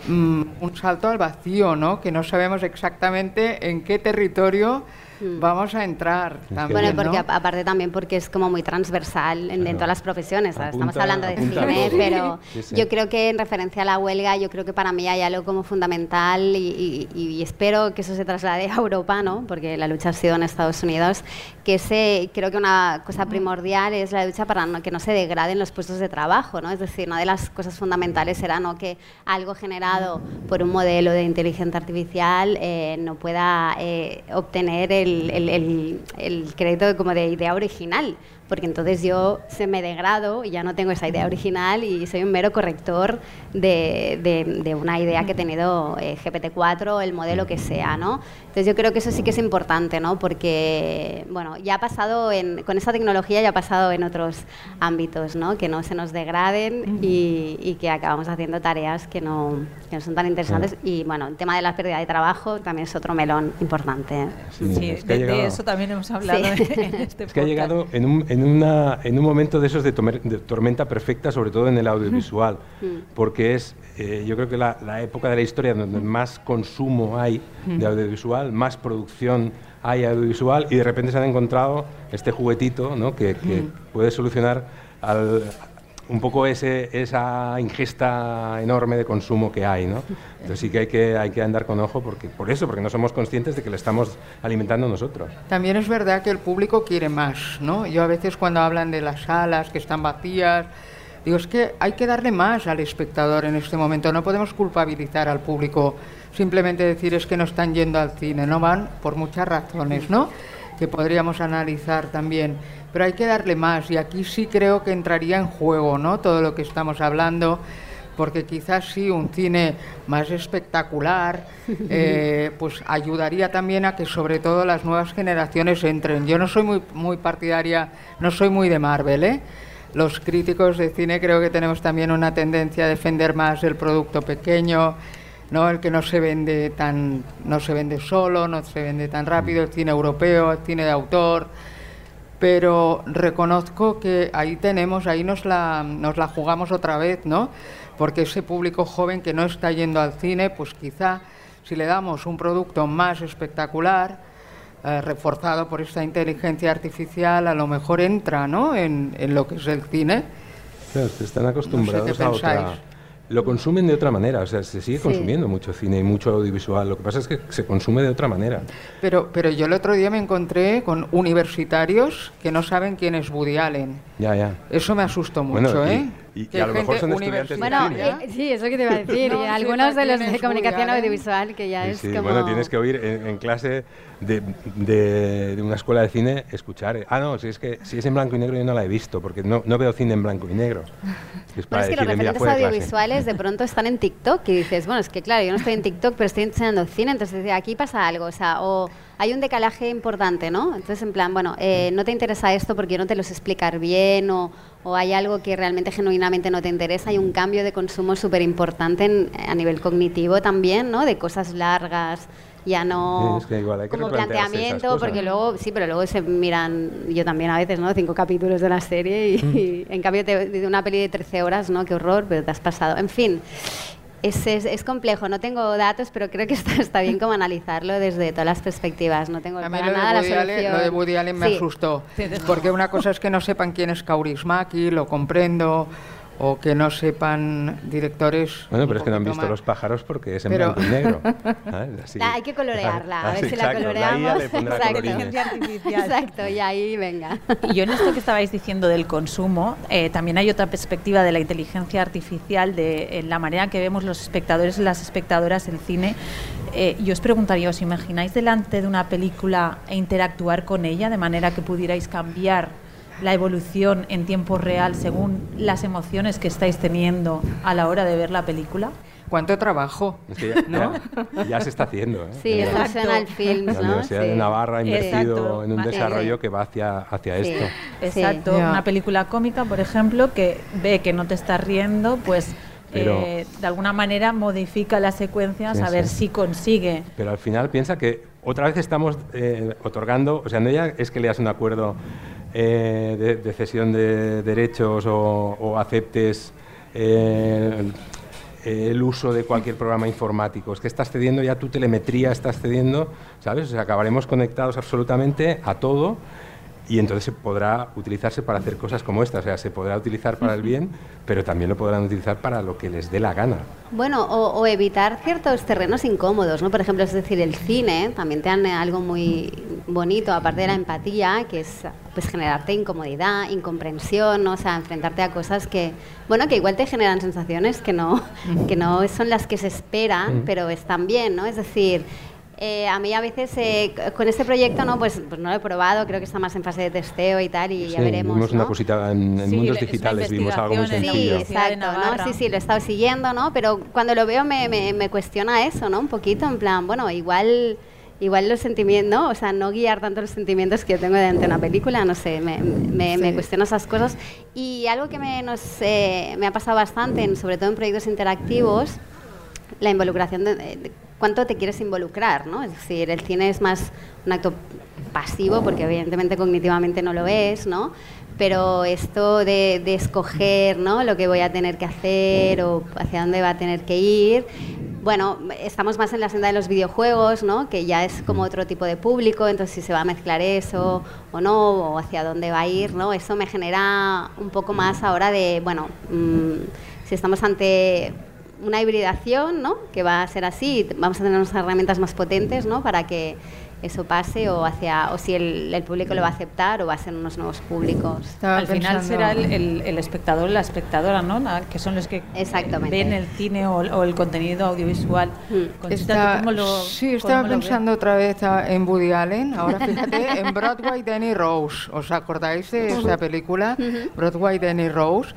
[0.08, 2.00] mm, un salto al vacío, ¿no?
[2.00, 4.82] Que no sabemos exactamente en qué territorio
[5.20, 6.38] vamos a entrar.
[6.54, 7.24] También, Bueno, porque ¿no?
[7.34, 10.54] aparte también porque es como muy transversal en, en todas las profesiones.
[10.56, 10.74] ¿sabes?
[10.74, 11.98] Estamos Apunta- hablando de apunta cine, todo.
[11.98, 12.74] pero Sí, sí.
[12.76, 15.44] yo creo que en referencia a la huelga, yo creo que para mí hay algo
[15.44, 19.44] como fundamental y, y- y espero que eso se traslade a Europa, ¿no?
[19.46, 21.22] Porque la lucha ha sido en Estados Unidos.
[21.64, 25.12] Que ese, creo que una cosa primordial es la lucha para no- que no se
[25.12, 26.70] degraden los puestos de trabajo, ¿no?
[26.70, 31.10] Es decir, una de las cosas fundamentales será no que algo generado por un modelo
[31.10, 37.28] de inteligencia artificial eh, no pueda eh, obtener el, el- el- el crédito como de
[37.28, 38.16] idea original,
[38.48, 42.22] porque entonces yo se me degrado y ya no tengo esa idea original y soy
[42.22, 43.20] un mero corrector
[43.52, 48.20] de, de- de una idea que ha tenido eh, GPT-4, el modelo que sea, ¿no?
[48.40, 50.18] Entonces yo creo que eso sí que es importante, ¿no?
[50.18, 54.44] Porque, bueno, ya ha pasado, en, con esta tecnología ya ha pasado en otros
[54.80, 55.58] ámbitos, ¿no?
[55.58, 60.00] Que no se nos degraden y, y que acabamos haciendo tareas que no, que no
[60.00, 60.76] son tan interesantes.
[60.82, 64.28] Y, bueno, el tema de la pérdida de trabajo también es otro melón importante.
[64.50, 66.64] Sí, Sí, es que de, de eso también hemos hablado Sí.
[66.76, 69.82] en este Es que ha llegado en un, en, una, en un momento de esos
[69.84, 72.58] de, tomer- de tormenta perfecta, sobre todo en el audiovisual,
[73.14, 77.18] porque es, eh, yo creo que la, la época de la historia donde más consumo
[77.18, 82.96] hay de audiovisual, más producción hay audiovisual, y de repente se han encontrado este juguetito
[82.96, 83.14] ¿no?
[83.14, 83.62] que, que
[83.92, 84.66] puede solucionar
[85.00, 85.42] al-
[86.08, 90.02] un poco esa ingesta enorme de consumo que hay, ¿no?
[90.40, 92.90] Entonces sí que hay que, hay que andar con ojo porque, por eso, porque no
[92.90, 95.30] somos conscientes de que lo estamos alimentando nosotros.
[95.48, 97.86] También es verdad que el público quiere más, ¿no?
[97.86, 100.66] Yo a veces cuando hablan de las salas que están vacías,
[101.24, 105.28] digo, es que hay que darle más al espectador en este momento, no podemos culpabilizar
[105.28, 105.96] al público,
[106.32, 110.28] simplemente decir es que no están yendo al cine, no van por muchas razones, ¿no?
[110.78, 112.56] Que podríamos analizar también,
[112.92, 116.20] pero hay que darle más y aquí sí creo que entraría en juego, ¿no?
[116.20, 117.60] Todo lo que estamos hablando
[118.16, 119.74] porque quizás sí un cine
[120.06, 121.46] más espectacular
[121.90, 126.26] eh, pues ayudaría también a que sobre todo las nuevas generaciones entren.
[126.26, 129.40] Yo no soy muy, muy partidaria, no soy muy de Marvel, ¿eh?
[129.94, 134.20] Los críticos de cine creo que tenemos también una tendencia a defender más el producto
[134.20, 134.94] pequeño,
[135.50, 135.70] ¿no?
[135.70, 139.62] el que no se vende tan no se vende solo, no se vende tan rápido,
[139.62, 141.46] el cine europeo, el cine de autor
[142.38, 147.50] pero reconozco que ahí tenemos, ahí nos la, nos la jugamos otra vez, ¿no?
[147.96, 151.22] Porque ese público joven que no está yendo al cine, pues quizá
[151.64, 154.20] si le damos un producto más espectacular,
[154.84, 158.76] eh, reforzado por esta inteligencia artificial, a lo mejor entra, ¿no?
[158.76, 160.24] En, en lo que es el cine.
[160.92, 162.74] Claro, están acostumbrados a otra.
[163.28, 165.02] Lo consumen de otra manera, o sea, se sigue Sí.
[165.02, 166.88] consumiendo mucho cine y mucho audiovisual.
[166.88, 168.62] Lo que pasa es que se consume de otra manera.
[169.00, 173.30] Pero, pero yo el otro día me encontré con universitarios que no saben quién es
[173.30, 173.98] Woody Allen.
[174.18, 174.54] Ya, ya.
[174.70, 176.04] Eso me asustó mucho, ¿eh?
[176.08, 178.08] y- y Que a lo mejor son estudiantes de Bueno, cine.
[178.08, 179.32] eh, sí, eso que te iba a decir.
[179.36, 182.22] No y algunos de los de comunicación audiovisual que ya Sí, es sí, como...
[182.24, 183.84] Bueno, tienes que oír en, en clase
[184.20, 184.42] de,
[184.74, 186.98] de- de una escuela de cine, escuchar.
[186.98, 188.84] eh, Ah, no, si es que si es en blanco y negro yo no la
[188.84, 190.82] he visto, porque no, no veo cine en blanco y negro.
[191.56, 193.96] Es Bueno, para es que los mira, referentes fuera de audiovisuales de pronto están en
[193.96, 196.84] TikTok y dices, bueno, es que claro, yo no estoy en TikTok, pero estoy enseñando
[196.84, 200.74] cine, entonces aquí pasa algo, o sea, o hay un decalaje importante, ¿no?
[200.74, 203.32] Entonces, en plan, bueno, eh, no te interesa esto porque yo no te lo sé
[203.32, 204.50] explicar bien, o,
[204.84, 208.42] o hay algo que realmente genuinamente no te interesa, hay un cambio de consumo súper
[208.42, 211.04] importante a nivel cognitivo también, ¿no?
[211.04, 212.28] De cosas largas,
[212.66, 216.06] ya no Sí, es que igual hay que como planteamiento, porque luego, sí, pero luego
[216.06, 217.92] se miran, yo también a veces, ¿no?
[217.94, 221.42] Cinco capítulos de la serie y, y en cambio te, de una peli de 13
[221.42, 221.84] horas, ¿no?
[221.84, 222.98] Qué horror, pero te has pasado.
[222.98, 223.40] En fin,
[224.22, 227.94] es, es, es complejo, no tengo datos, pero creo que está, está bien como analizarlo
[228.00, 229.28] desde todas las perspectivas.
[229.28, 230.72] No tengo A mí para lo de, nada la Woody Allen, solución.
[230.72, 231.56] lo de Woody Allen me Sí.
[231.56, 232.02] asustó.
[232.46, 235.86] Porque una cosa es que no sepan quién es Kaurismäki, lo comprendo.
[236.38, 238.66] O que no sepan directores.
[238.70, 239.50] Bueno, pero es que no han visto más.
[239.50, 241.20] los pájaros porque es en Pero- blanco y negro.
[241.70, 241.90] ¿sabes?
[242.04, 244.42] Así- La- hay que colorearla, a Ah, ver sí, si la exacto, coloreamos.
[244.44, 244.86] Pondrá Exacto.
[244.94, 245.24] colorines.
[245.26, 246.02] Inteligencia artificial.
[246.02, 247.38] Exacto, y ahí venga.
[247.62, 251.32] Y yo en esto que estabais diciendo del consumo, eh, también hay otra perspectiva de
[251.32, 255.78] la inteligencia artificial, de en la manera que vemos los espectadores y las espectadoras el
[255.78, 256.14] cine.
[256.74, 261.16] Eh, yo os preguntaría, ¿os imagináis delante de una película e interactuar con ella de
[261.16, 262.68] manera que pudierais cambiar
[263.22, 268.16] la evolución en tiempo real según las emociones que estáis teniendo a la hora de
[268.16, 268.90] ver la película?
[269.28, 270.18] ¿Cuánto trabajo?
[270.30, 270.92] Es que ya, ¿No?
[271.34, 272.24] ya- ya se está haciendo.
[272.24, 272.28] ¿eh?
[272.42, 273.80] Sí, En la- eso suena al film, La ¿no?
[273.80, 274.38] Universidad de Sí.
[274.38, 275.64] Navarra ha invertido Exacto.
[275.64, 277.50] en un desarrollo que va hacia, hacia Sí.
[277.50, 277.64] esto.
[278.02, 282.54] Exacto, una película cómica, por ejemplo, que ve que no te estás riendo, pues
[282.92, 286.16] Pero- eh, de alguna manera modifica las secuencias Sí, a ver sí.
[286.16, 287.02] si consigue.
[287.16, 291.10] Pero al final piensa que otra vez estamos eh, otorgando, o sea, no ya es
[291.10, 291.96] que leas un acuerdo
[292.58, 296.54] eh, de, cesión de derechos o, o aceptes
[296.94, 297.92] eh,
[298.64, 303.12] el uso de cualquier programa informático, es que estás cediendo ya tu telemetría, estás cediendo,
[303.40, 303.68] ¿sabes?
[303.68, 306.16] O sea, acabaremos conectados absolutamente a todo
[306.88, 310.38] y entonces se podrá utilizarse para hacer cosas como esta, o sea, se podrá utilizar
[310.38, 310.90] para el bien,
[311.24, 313.58] pero también lo podrán utilizar para lo que les dé la gana.
[313.90, 316.70] Bueno, o, o evitar ciertos terrenos incómodos, ¿no?
[316.70, 319.52] Por ejemplo, es decir, el cine también te dan algo muy
[319.86, 321.82] bonito, aparte de la empatía, que es
[322.14, 324.52] pues generarte incomodidad, incomprensión, ¿no?
[324.54, 325.92] o sea, enfrentarte a cosas que,
[326.28, 328.22] bueno, que igual te generan sensaciones que no,
[328.68, 331.46] que no son las que se esperan, pero están bien, ¿no?
[331.46, 332.04] Es decir,
[332.58, 335.60] eh, a mí a veces eh, con este proyecto no pues, pues no lo he
[335.60, 338.34] probado, creo que está más en fase de testeo y tal y ya Sí, veremos.
[338.34, 338.68] vimos una ¿no?
[338.68, 341.34] cosita en, en Sí, mundos digitales, vimos algo muy Sí, sencillo.
[341.34, 341.86] De exacto.
[341.92, 342.24] ¿no?
[342.24, 343.52] Sí, sí, lo he estado siguiendo, ¿no?
[343.52, 346.00] Pero cuando lo veo me, me, me cuestiona eso, ¿no?
[346.00, 347.76] Un poquito, en plan, bueno, igual
[348.18, 349.28] igual los sentimientos, ¿no?
[349.28, 352.14] O sea, no guiar tanto los sentimientos que yo tengo delante de una película, no
[352.14, 353.34] sé, me, me, me Sí.
[353.34, 354.16] cuestiono esas cosas.
[354.54, 358.92] Y algo que me, nos, eh, me ha pasado bastante, sobre todo en proyectos interactivos,
[359.80, 362.62] la involucración de cuánto te quieres involucrar, ¿no?
[362.62, 363.92] Es decir, el cine es más
[364.24, 364.52] un acto
[365.12, 367.92] pasivo, porque evidentemente cognitivamente no lo es, ¿no?
[368.38, 371.02] Pero esto de, escoger, ¿no?
[371.04, 374.46] Lo que voy a tener que hacer o hacia dónde va a tener que ir.
[375.02, 377.70] Bueno, estamos más en la senda de los videojuegos, ¿no?
[377.70, 381.02] Que ya es como otro tipo de público, entonces si se va a mezclar eso
[381.32, 383.12] o no, o hacia dónde va a ir, ¿no?
[383.12, 388.12] Eso me genera un poco más ahora de, bueno, mm, si estamos ante
[388.62, 389.76] una hibridación, ¿no?
[389.92, 392.82] Que va a ser así, vamos a tener unas herramientas más potentes, ¿no?
[392.82, 393.36] Para que
[393.82, 396.94] eso pase o hacia o si el, el público lo va a aceptar o va
[396.94, 398.26] a ser unos nuevos públicos.
[398.26, 401.38] Estaba Al final será el, el- el espectador, la espectadora, ¿no?
[401.40, 402.96] La- que son los que eh, Exactamente.
[402.96, 405.28] ven el cine o, o el contenido audiovisual.
[405.50, 405.80] Mm.
[405.82, 409.52] Conchita, Está- ¿tú cómo lo- sí, cómo estaba lo pensando otra vez en Woody Allen.
[409.54, 411.90] Ahora fíjate, en Broadway Danny Rose.
[411.92, 413.76] ¿Os acordáis de esa película?
[414.16, 415.34] Broadway Danny Rose.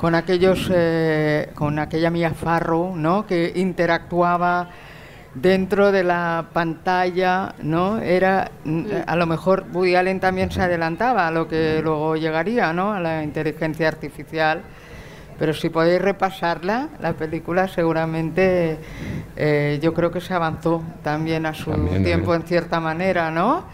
[0.00, 3.26] Con aquellos, eh, con aquella Mia Farrow, ¿no?
[3.26, 4.70] Que interactuaba
[5.34, 7.98] dentro de la pantalla, ¿no?
[7.98, 12.72] Era, mm, a lo mejor Woody Allen también se adelantaba a lo que luego llegaría,
[12.72, 12.92] ¿no?
[12.92, 14.62] A la inteligencia artificial.
[15.38, 18.78] Pero si podéis repasarla, la película seguramente
[19.36, 22.36] eh, yo creo que se avanzó también a su También, tiempo ¿eh?
[22.36, 23.64] en cierta manera, ¿no?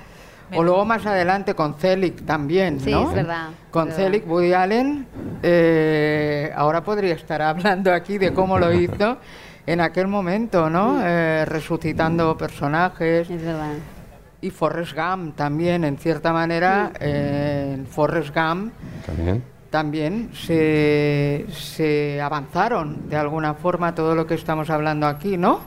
[0.55, 3.09] O luego más adelante con Celic también, Sí, ¿no?
[3.09, 4.05] es verdad, Con es verdad.
[4.13, 5.07] Celic, Woody Allen,
[5.43, 9.19] eh, ahora podría estar hablando aquí de cómo lo hizo
[9.67, 11.01] en aquel momento, ¿no?
[11.05, 13.29] Eh, resucitando personajes.
[13.29, 13.73] Es verdad.
[14.41, 18.73] Y Forrest Gump también, en cierta manera, eh, en Forrest Gump
[19.05, 19.43] También.
[19.71, 25.61] también se, se avanzaron de alguna forma todo lo que estamos hablando aquí, ¿no?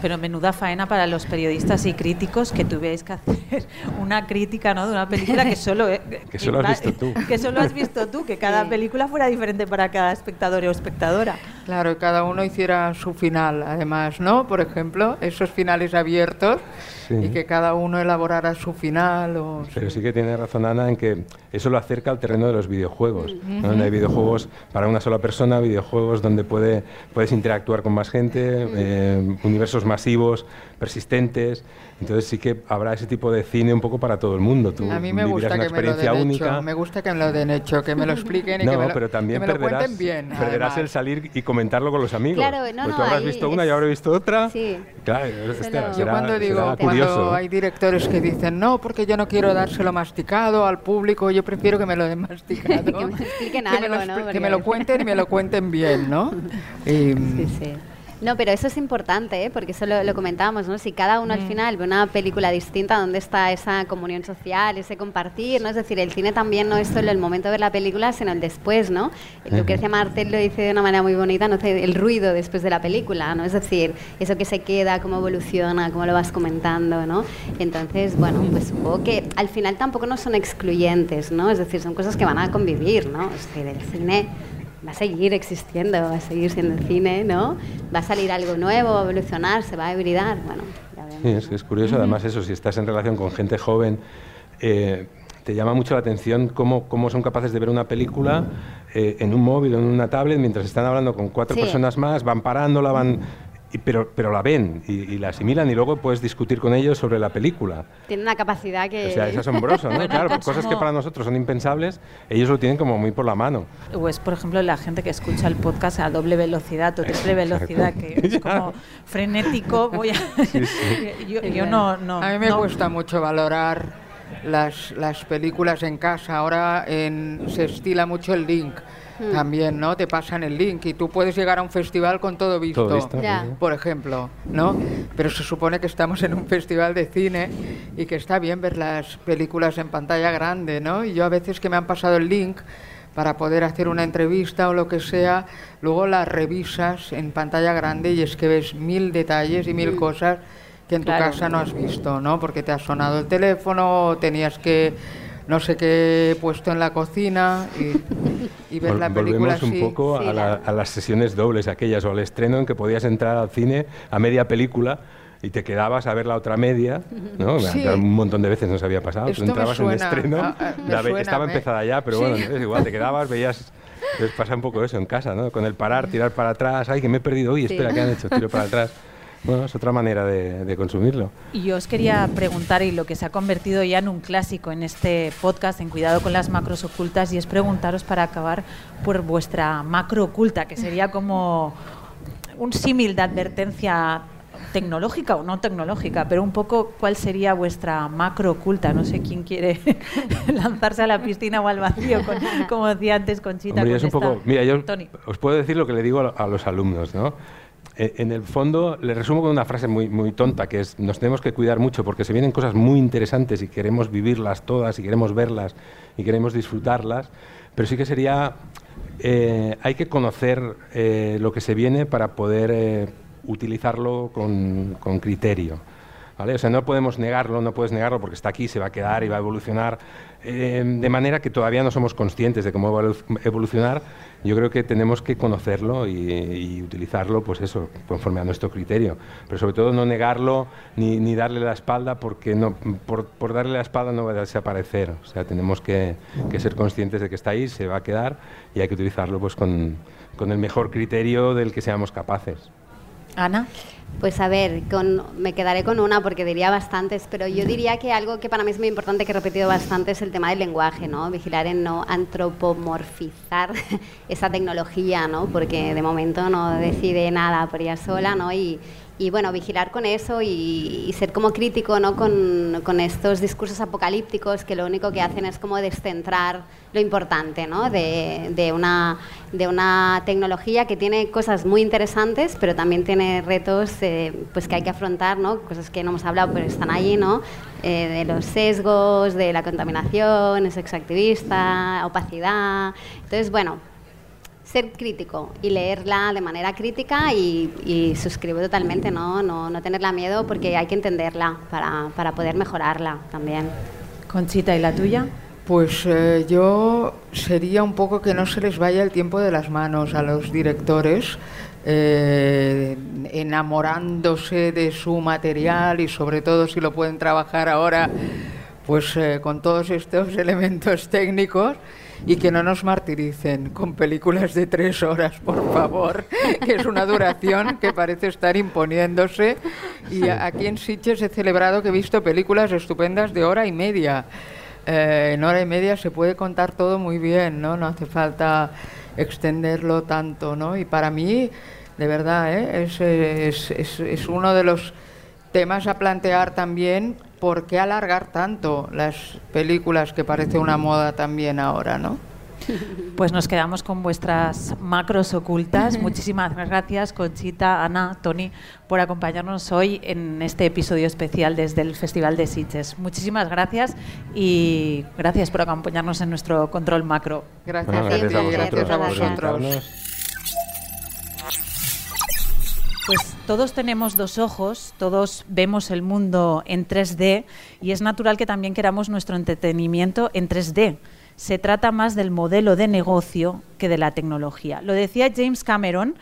[0.00, 3.66] Pero menuda faena para los periodistas y críticos que tuvierais que hacer
[4.00, 4.86] una crítica ¿no?
[4.86, 7.14] de una película que solo, eh, Que solo has visto tú.
[7.26, 8.70] Que solo has visto tú, que cada Sí.
[8.70, 11.36] película fuera diferente para cada espectador o espectadora.
[11.64, 14.46] Claro, y cada uno hiciera su final, además, ¿no?
[14.46, 16.60] Por ejemplo, esos finales abiertos
[17.08, 17.14] Sí.
[17.14, 19.36] y que cada uno elaborara su final.
[19.38, 22.52] O Pero sí que tiene razón Ana en que eso lo acerca al terreno de
[22.52, 23.34] los videojuegos.
[23.48, 26.84] hay videojuegos para una sola persona, videojuegos donde puede,
[27.14, 30.44] puedes interactuar con más gente, eh, universos masivos,
[30.78, 31.64] persistentes.
[32.00, 34.72] Entonces sí que habrá ese tipo de cine un poco para todo el mundo.
[34.72, 36.46] Tú A mí me gusta una que me lo experiencia den única.
[36.46, 38.78] hecho, me gusta que me lo den hecho, que me lo expliquen y no, que
[38.78, 40.28] me lo, pero también que me lo perderás, cuenten bien.
[40.28, 40.78] perderás además.
[40.78, 42.38] el salir y comentarlo con los amigos.
[42.38, 44.48] Claro, no, Pues no, tú habrás ahí visto una, es- yo habré visto otra.
[44.50, 44.78] Sí.
[45.04, 47.34] Claro, lo- Yo será- cuando digo, será cuando curioso.
[47.34, 51.78] hay directores que dicen, no, porque yo no quiero dárselo masticado al público, yo prefiero
[51.78, 52.84] que me lo den masticado.
[52.98, 54.26] Que me expliquen que me lo algo, ¿no?
[54.32, 56.30] Que me lo cuenten y me lo cuenten bien, ¿no?
[56.86, 57.72] Y, Sí, sí.
[58.20, 59.50] No, pero eso es importante, ¿eh?
[59.50, 60.76] porque eso lo, lo comentábamos, ¿no?
[60.78, 64.96] Si cada uno al final ve una película distinta, ¿dónde está esa comunión social, ese
[64.96, 65.68] compartir, ¿no?
[65.68, 68.32] Es decir, el cine también no es solo el momento de ver la película, sino
[68.32, 69.12] el después, ¿no?
[69.50, 72.80] Lucrecia Martel lo dice de una manera muy bonita, no el ruido después de la
[72.80, 73.44] película, ¿no?
[73.44, 77.24] Es decir, eso que se queda, cómo evoluciona, cómo lo vas comentando, ¿no?
[77.60, 81.50] Entonces, bueno, pues supongo que al final tampoco no son excluyentes, ¿no?
[81.50, 83.30] Es decir, son cosas que van a convivir, ¿no?
[83.30, 84.28] Es decir, el cine
[84.86, 87.56] va a seguir existiendo, va a seguir siendo cine, ¿no?
[87.94, 90.62] Va a salir algo nuevo, va a evolucionar, se va a hibridar, bueno,
[90.96, 91.22] ya vemos.
[91.22, 93.98] Sí, es, es curioso, además eso, si estás en relación con gente joven,
[94.60, 95.06] eh,
[95.44, 98.44] te llama mucho la atención cómo, cómo son capaces de ver una película
[98.94, 101.60] eh, en un móvil o en una tablet mientras están hablando con cuatro Sí.
[101.62, 103.20] personas más, van parándola, van...
[103.72, 106.98] y- pero, pero la ven y, y la asimilan y luego puedes discutir con ellos
[106.98, 107.84] sobre la película.
[108.06, 109.08] Tiene una capacidad que...
[109.08, 109.98] O sea, es asombroso, ¿no?
[110.08, 112.00] Claro, pues cosas que para nosotros son impensables,
[112.30, 113.66] ellos lo tienen como muy por la mano.
[113.94, 117.34] O es, por ejemplo, la gente que escucha el podcast a doble velocidad o triple
[117.34, 118.72] velocidad, que es como
[119.04, 119.90] frenético.
[119.90, 120.14] Voy a...
[121.28, 122.22] yo, yo no, no.
[122.22, 123.92] A mí me no- cuesta mucho valorar
[124.44, 126.36] las, las películas en casa.
[126.36, 128.74] Ahora en- se estila mucho el link
[129.32, 129.96] también, ¿no?
[129.96, 132.86] Te pasan el link y tú puedes llegar a un festival con todo visto.
[132.86, 133.18] Todo visto.
[133.58, 134.76] Por ejemplo, ¿no?
[135.16, 137.50] Pero se supone que estamos en un festival de cine
[137.96, 141.04] y que está bien ver las películas en pantalla grande, ¿no?
[141.04, 142.58] Y yo a veces que me han pasado el link
[143.14, 145.46] para poder hacer una entrevista o lo que sea,
[145.80, 150.38] luego las revisas en pantalla grande y es que ves mil detalles y mil cosas
[150.88, 151.24] que en Claro.
[151.24, 152.38] tu casa no has visto, ¿no?
[152.38, 154.94] Porque te ha sonado el teléfono, o tenías que
[155.48, 157.66] no sé qué puesto en la cocina
[158.70, 162.04] y, Vol- la película Volvemos un poco Sí, a, la- a las sesiones dobles aquellas
[162.04, 165.00] o al estreno en que podías entrar al cine a media película
[165.42, 167.00] y te quedabas a ver la otra media,
[167.38, 167.60] ¿no?
[167.60, 167.86] Sí.
[167.86, 169.28] Un montón de veces nos había pasado.
[169.28, 172.22] Esto entrabas en estreno, ah, ah, la suena, estaba me- empezada ya, pero Sí.
[172.24, 173.72] bueno, es igual, te quedabas, veías...
[174.20, 175.50] Les pasa un poco eso en casa, ¿no?
[175.50, 177.74] Con el parar, tirar para atrás, ay, que me he perdido, uy, Sí.
[177.74, 178.28] espera, ¿qué han hecho?
[178.28, 178.92] Tiro para atrás.
[179.44, 181.30] Bueno, es otra manera de, de consumirlo.
[181.52, 184.72] Y yo os quería preguntar, y lo que se ha convertido ya en un clásico
[184.72, 188.64] en este podcast, en Cuidado con las macros ocultas, y es preguntaros para acabar
[189.04, 191.72] por vuestra macro oculta, que sería como
[192.58, 194.22] un símil de advertencia
[194.72, 198.92] tecnológica o no tecnológica, pero un poco cuál sería vuestra macro oculta.
[198.92, 199.80] No sé quién quiere
[200.52, 202.36] lanzarse a la piscina o al vacío, con-
[202.68, 203.82] como decía antes Conchita.
[203.82, 204.40] Hombre, con es un poco.
[204.44, 205.08] Mira, yo Tony.
[205.26, 207.34] os puedo decir lo que le digo a, a los alumnos, ¿no?
[207.98, 211.18] Eh, En el fondo, le resumo con una frase muy, muy tonta, que es, nos
[211.18, 215.02] tenemos que cuidar mucho porque se vienen cosas muy interesantes y queremos vivirlas todas y
[215.02, 215.74] queremos verlas
[216.16, 217.28] y queremos disfrutarlas,
[217.74, 218.54] pero sí que sería,
[219.18, 220.62] eh, hay que conocer
[220.94, 223.08] eh, lo que se viene para poder eh,
[223.44, 225.80] utilizarlo con, con criterio.
[226.38, 226.54] ¿Vale?
[226.54, 229.24] O sea, no podemos negarlo, no puedes negarlo porque está aquí, se va a quedar
[229.24, 229.98] y va a evolucionar.
[230.44, 234.02] eh, de manera que todavía no somos conscientes de cómo va a evolu- evolucionar.
[234.44, 239.16] Yo creo que tenemos que conocerlo y, y utilizarlo, pues eso, conforme a nuestro criterio.
[239.46, 242.74] Pero sobre todo no negarlo ni, ni darle la espalda porque no,
[243.06, 245.10] por, darle la espalda no va a desaparecer.
[245.22, 246.16] O sea, tenemos que,
[246.58, 248.38] ser conscientes de que está ahí, se va a quedar
[248.74, 249.96] y hay que utilizarlo pues con
[250.38, 252.70] el mejor criterio del que seamos capaces.
[253.38, 253.68] Ana.
[254.20, 258.12] Pues a ver, con, me quedaré con una porque diría bastantes, pero yo diría que
[258.12, 260.58] algo que para mí es muy importante, que he repetido bastante, es el tema del
[260.58, 261.30] lenguaje, ¿no?
[261.30, 263.72] Vigilar en no antropomorfizar
[264.28, 265.46] esa tecnología, ¿no?
[265.46, 268.50] Porque de momento no decide nada por ella sola, ¿no?
[268.50, 268.80] Y,
[269.30, 272.16] bueno, vigilar con eso y, ser como crítico, ¿no?
[272.16, 277.90] Con estos discursos apocalípticos que lo único que hacen es como descentrar lo importante, ¿no?
[277.90, 279.18] De, una,
[279.52, 284.76] de una tecnología que tiene cosas muy interesantes, pero también tiene retos eh, pues que
[284.76, 285.60] hay que afrontar, ¿no?
[285.60, 287.42] Cosas que no hemos hablado, pero están allí, ¿no?
[287.82, 292.94] Eh, de los sesgos, de la contaminación, el sexo activista, opacidad.
[293.16, 293.78] Entonces, bueno,
[294.64, 299.42] ser crítico y leerla de manera crítica y, y suscribo totalmente, ¿no?
[299.42, 303.68] No, no tenerla miedo porque hay que entenderla para, para poder mejorarla también.
[304.30, 305.26] Conchita, ¿y la tuya?
[305.68, 309.68] Pues eh, yo sería un poco que no se les vaya el tiempo de las
[309.68, 311.36] manos a los directores,
[311.84, 312.96] eh,
[313.30, 318.08] enamorándose de su material y sobre todo si lo pueden trabajar ahora,
[318.86, 321.76] pues eh, con todos estos elementos técnicos
[322.26, 326.24] y que no nos martiricen con películas de tres horas, por favor,
[326.64, 329.58] que es una duración que parece estar imponiéndose.
[330.10, 334.24] Y aquí en Sitges he celebrado que he visto películas estupendas de hora y media.
[334.90, 337.76] Eh, en hora y media se puede contar todo muy bien, ¿no?
[337.76, 338.70] No hace falta
[339.18, 340.78] extenderlo tanto, ¿no?
[340.78, 341.50] Y para mí,
[341.98, 342.84] de verdad, ¿eh?
[342.84, 344.94] es, es, uno de los
[345.52, 351.60] temas a plantear también por qué alargar tanto las películas que parece una moda también
[351.60, 352.16] ahora, ¿no?
[353.16, 355.98] Pues nos quedamos con vuestras macros ocultas.
[356.02, 358.52] Muchísimas gracias, Conchita, Ana, Tony,
[358.88, 362.98] por acompañarnos hoy en este episodio especial desde el Festival de Sitges.
[362.98, 363.96] Muchísimas gracias
[364.34, 367.44] y gracias por acompañarnos en nuestro control macro.
[367.66, 370.08] Gracias, Bueno, gracias a vosotros gracias a por vosotros.
[373.08, 377.46] Pues todos tenemos dos ojos, todos vemos el mundo en 3D
[377.80, 380.98] y es natural que también queramos nuestro entretenimiento en 3D.
[381.38, 384.82] Se trata más del modelo de negocio que de la tecnología.
[384.82, 386.16] Lo decía James Cameron,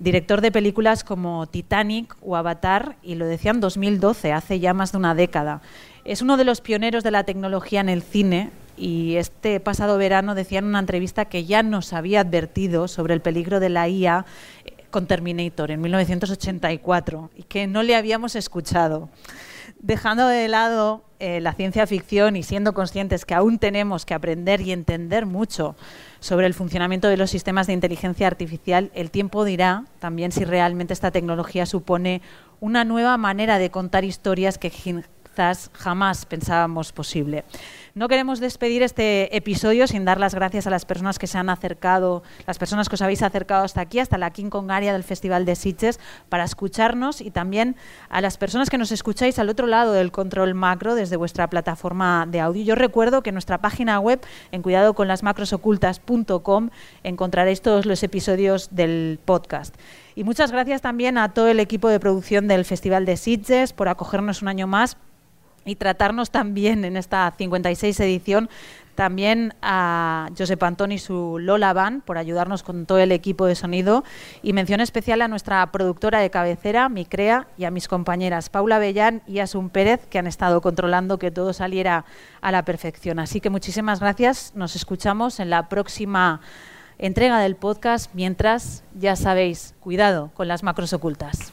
[0.00, 4.90] director de películas como Titanic o Avatar, y lo decía en 2012, hace ya más
[4.90, 5.62] de una década.
[6.04, 10.34] Es uno de los pioneros de la tecnología en el cine y este pasado verano
[10.34, 14.26] decía en una entrevista que ya nos había advertido sobre el peligro de la IA
[14.90, 19.08] con Terminator en 1984 y que no le habíamos escuchado.
[19.80, 24.60] Dejando de lado eh, la ciencia ficción y siendo conscientes que aún tenemos que aprender
[24.60, 25.76] y entender mucho
[26.20, 30.92] sobre el funcionamiento de los sistemas de inteligencia artificial, el tiempo dirá también si realmente
[30.92, 32.22] esta tecnología supone
[32.60, 34.70] una nueva manera de contar historias que
[35.72, 37.44] jamás pensábamos posible.
[37.94, 41.48] No queremos despedir este episodio sin dar las gracias a las personas que se han
[41.48, 44.32] acercado, las personas que os habéis acercado hasta aquí, hasta la
[44.68, 47.76] Area del Festival de Sitges, para escucharnos y también
[48.08, 52.26] a las personas que nos escucháis al otro lado del control macro desde vuestra plataforma
[52.28, 52.64] de audio.
[52.64, 54.20] Yo recuerdo que en nuestra página web,
[54.52, 56.70] en cuidadoconlasmacrosocultas.com,
[57.02, 59.74] encontraréis todos los episodios del podcast.
[60.14, 63.88] Y muchas gracias también a todo el equipo de producción del Festival de Sitges por
[63.88, 64.96] acogernos un año más
[65.66, 68.48] y tratarnos también en esta 56 edición
[68.96, 73.54] también a Josep Antón y su Lola Van por ayudarnos con todo el equipo de
[73.54, 74.02] sonido
[74.42, 79.22] y mención especial a nuestra productora de cabecera, Micrea, y a mis compañeras Paula Bellán
[79.26, 82.06] y Asun Pérez que han estado controlando que todo saliera
[82.40, 83.20] a la perfección.
[83.20, 86.40] Así que muchísimas gracias, nos escuchamos en la próxima
[86.98, 91.52] entrega del podcast, mientras ya sabéis, cuidado con las macros ocultas.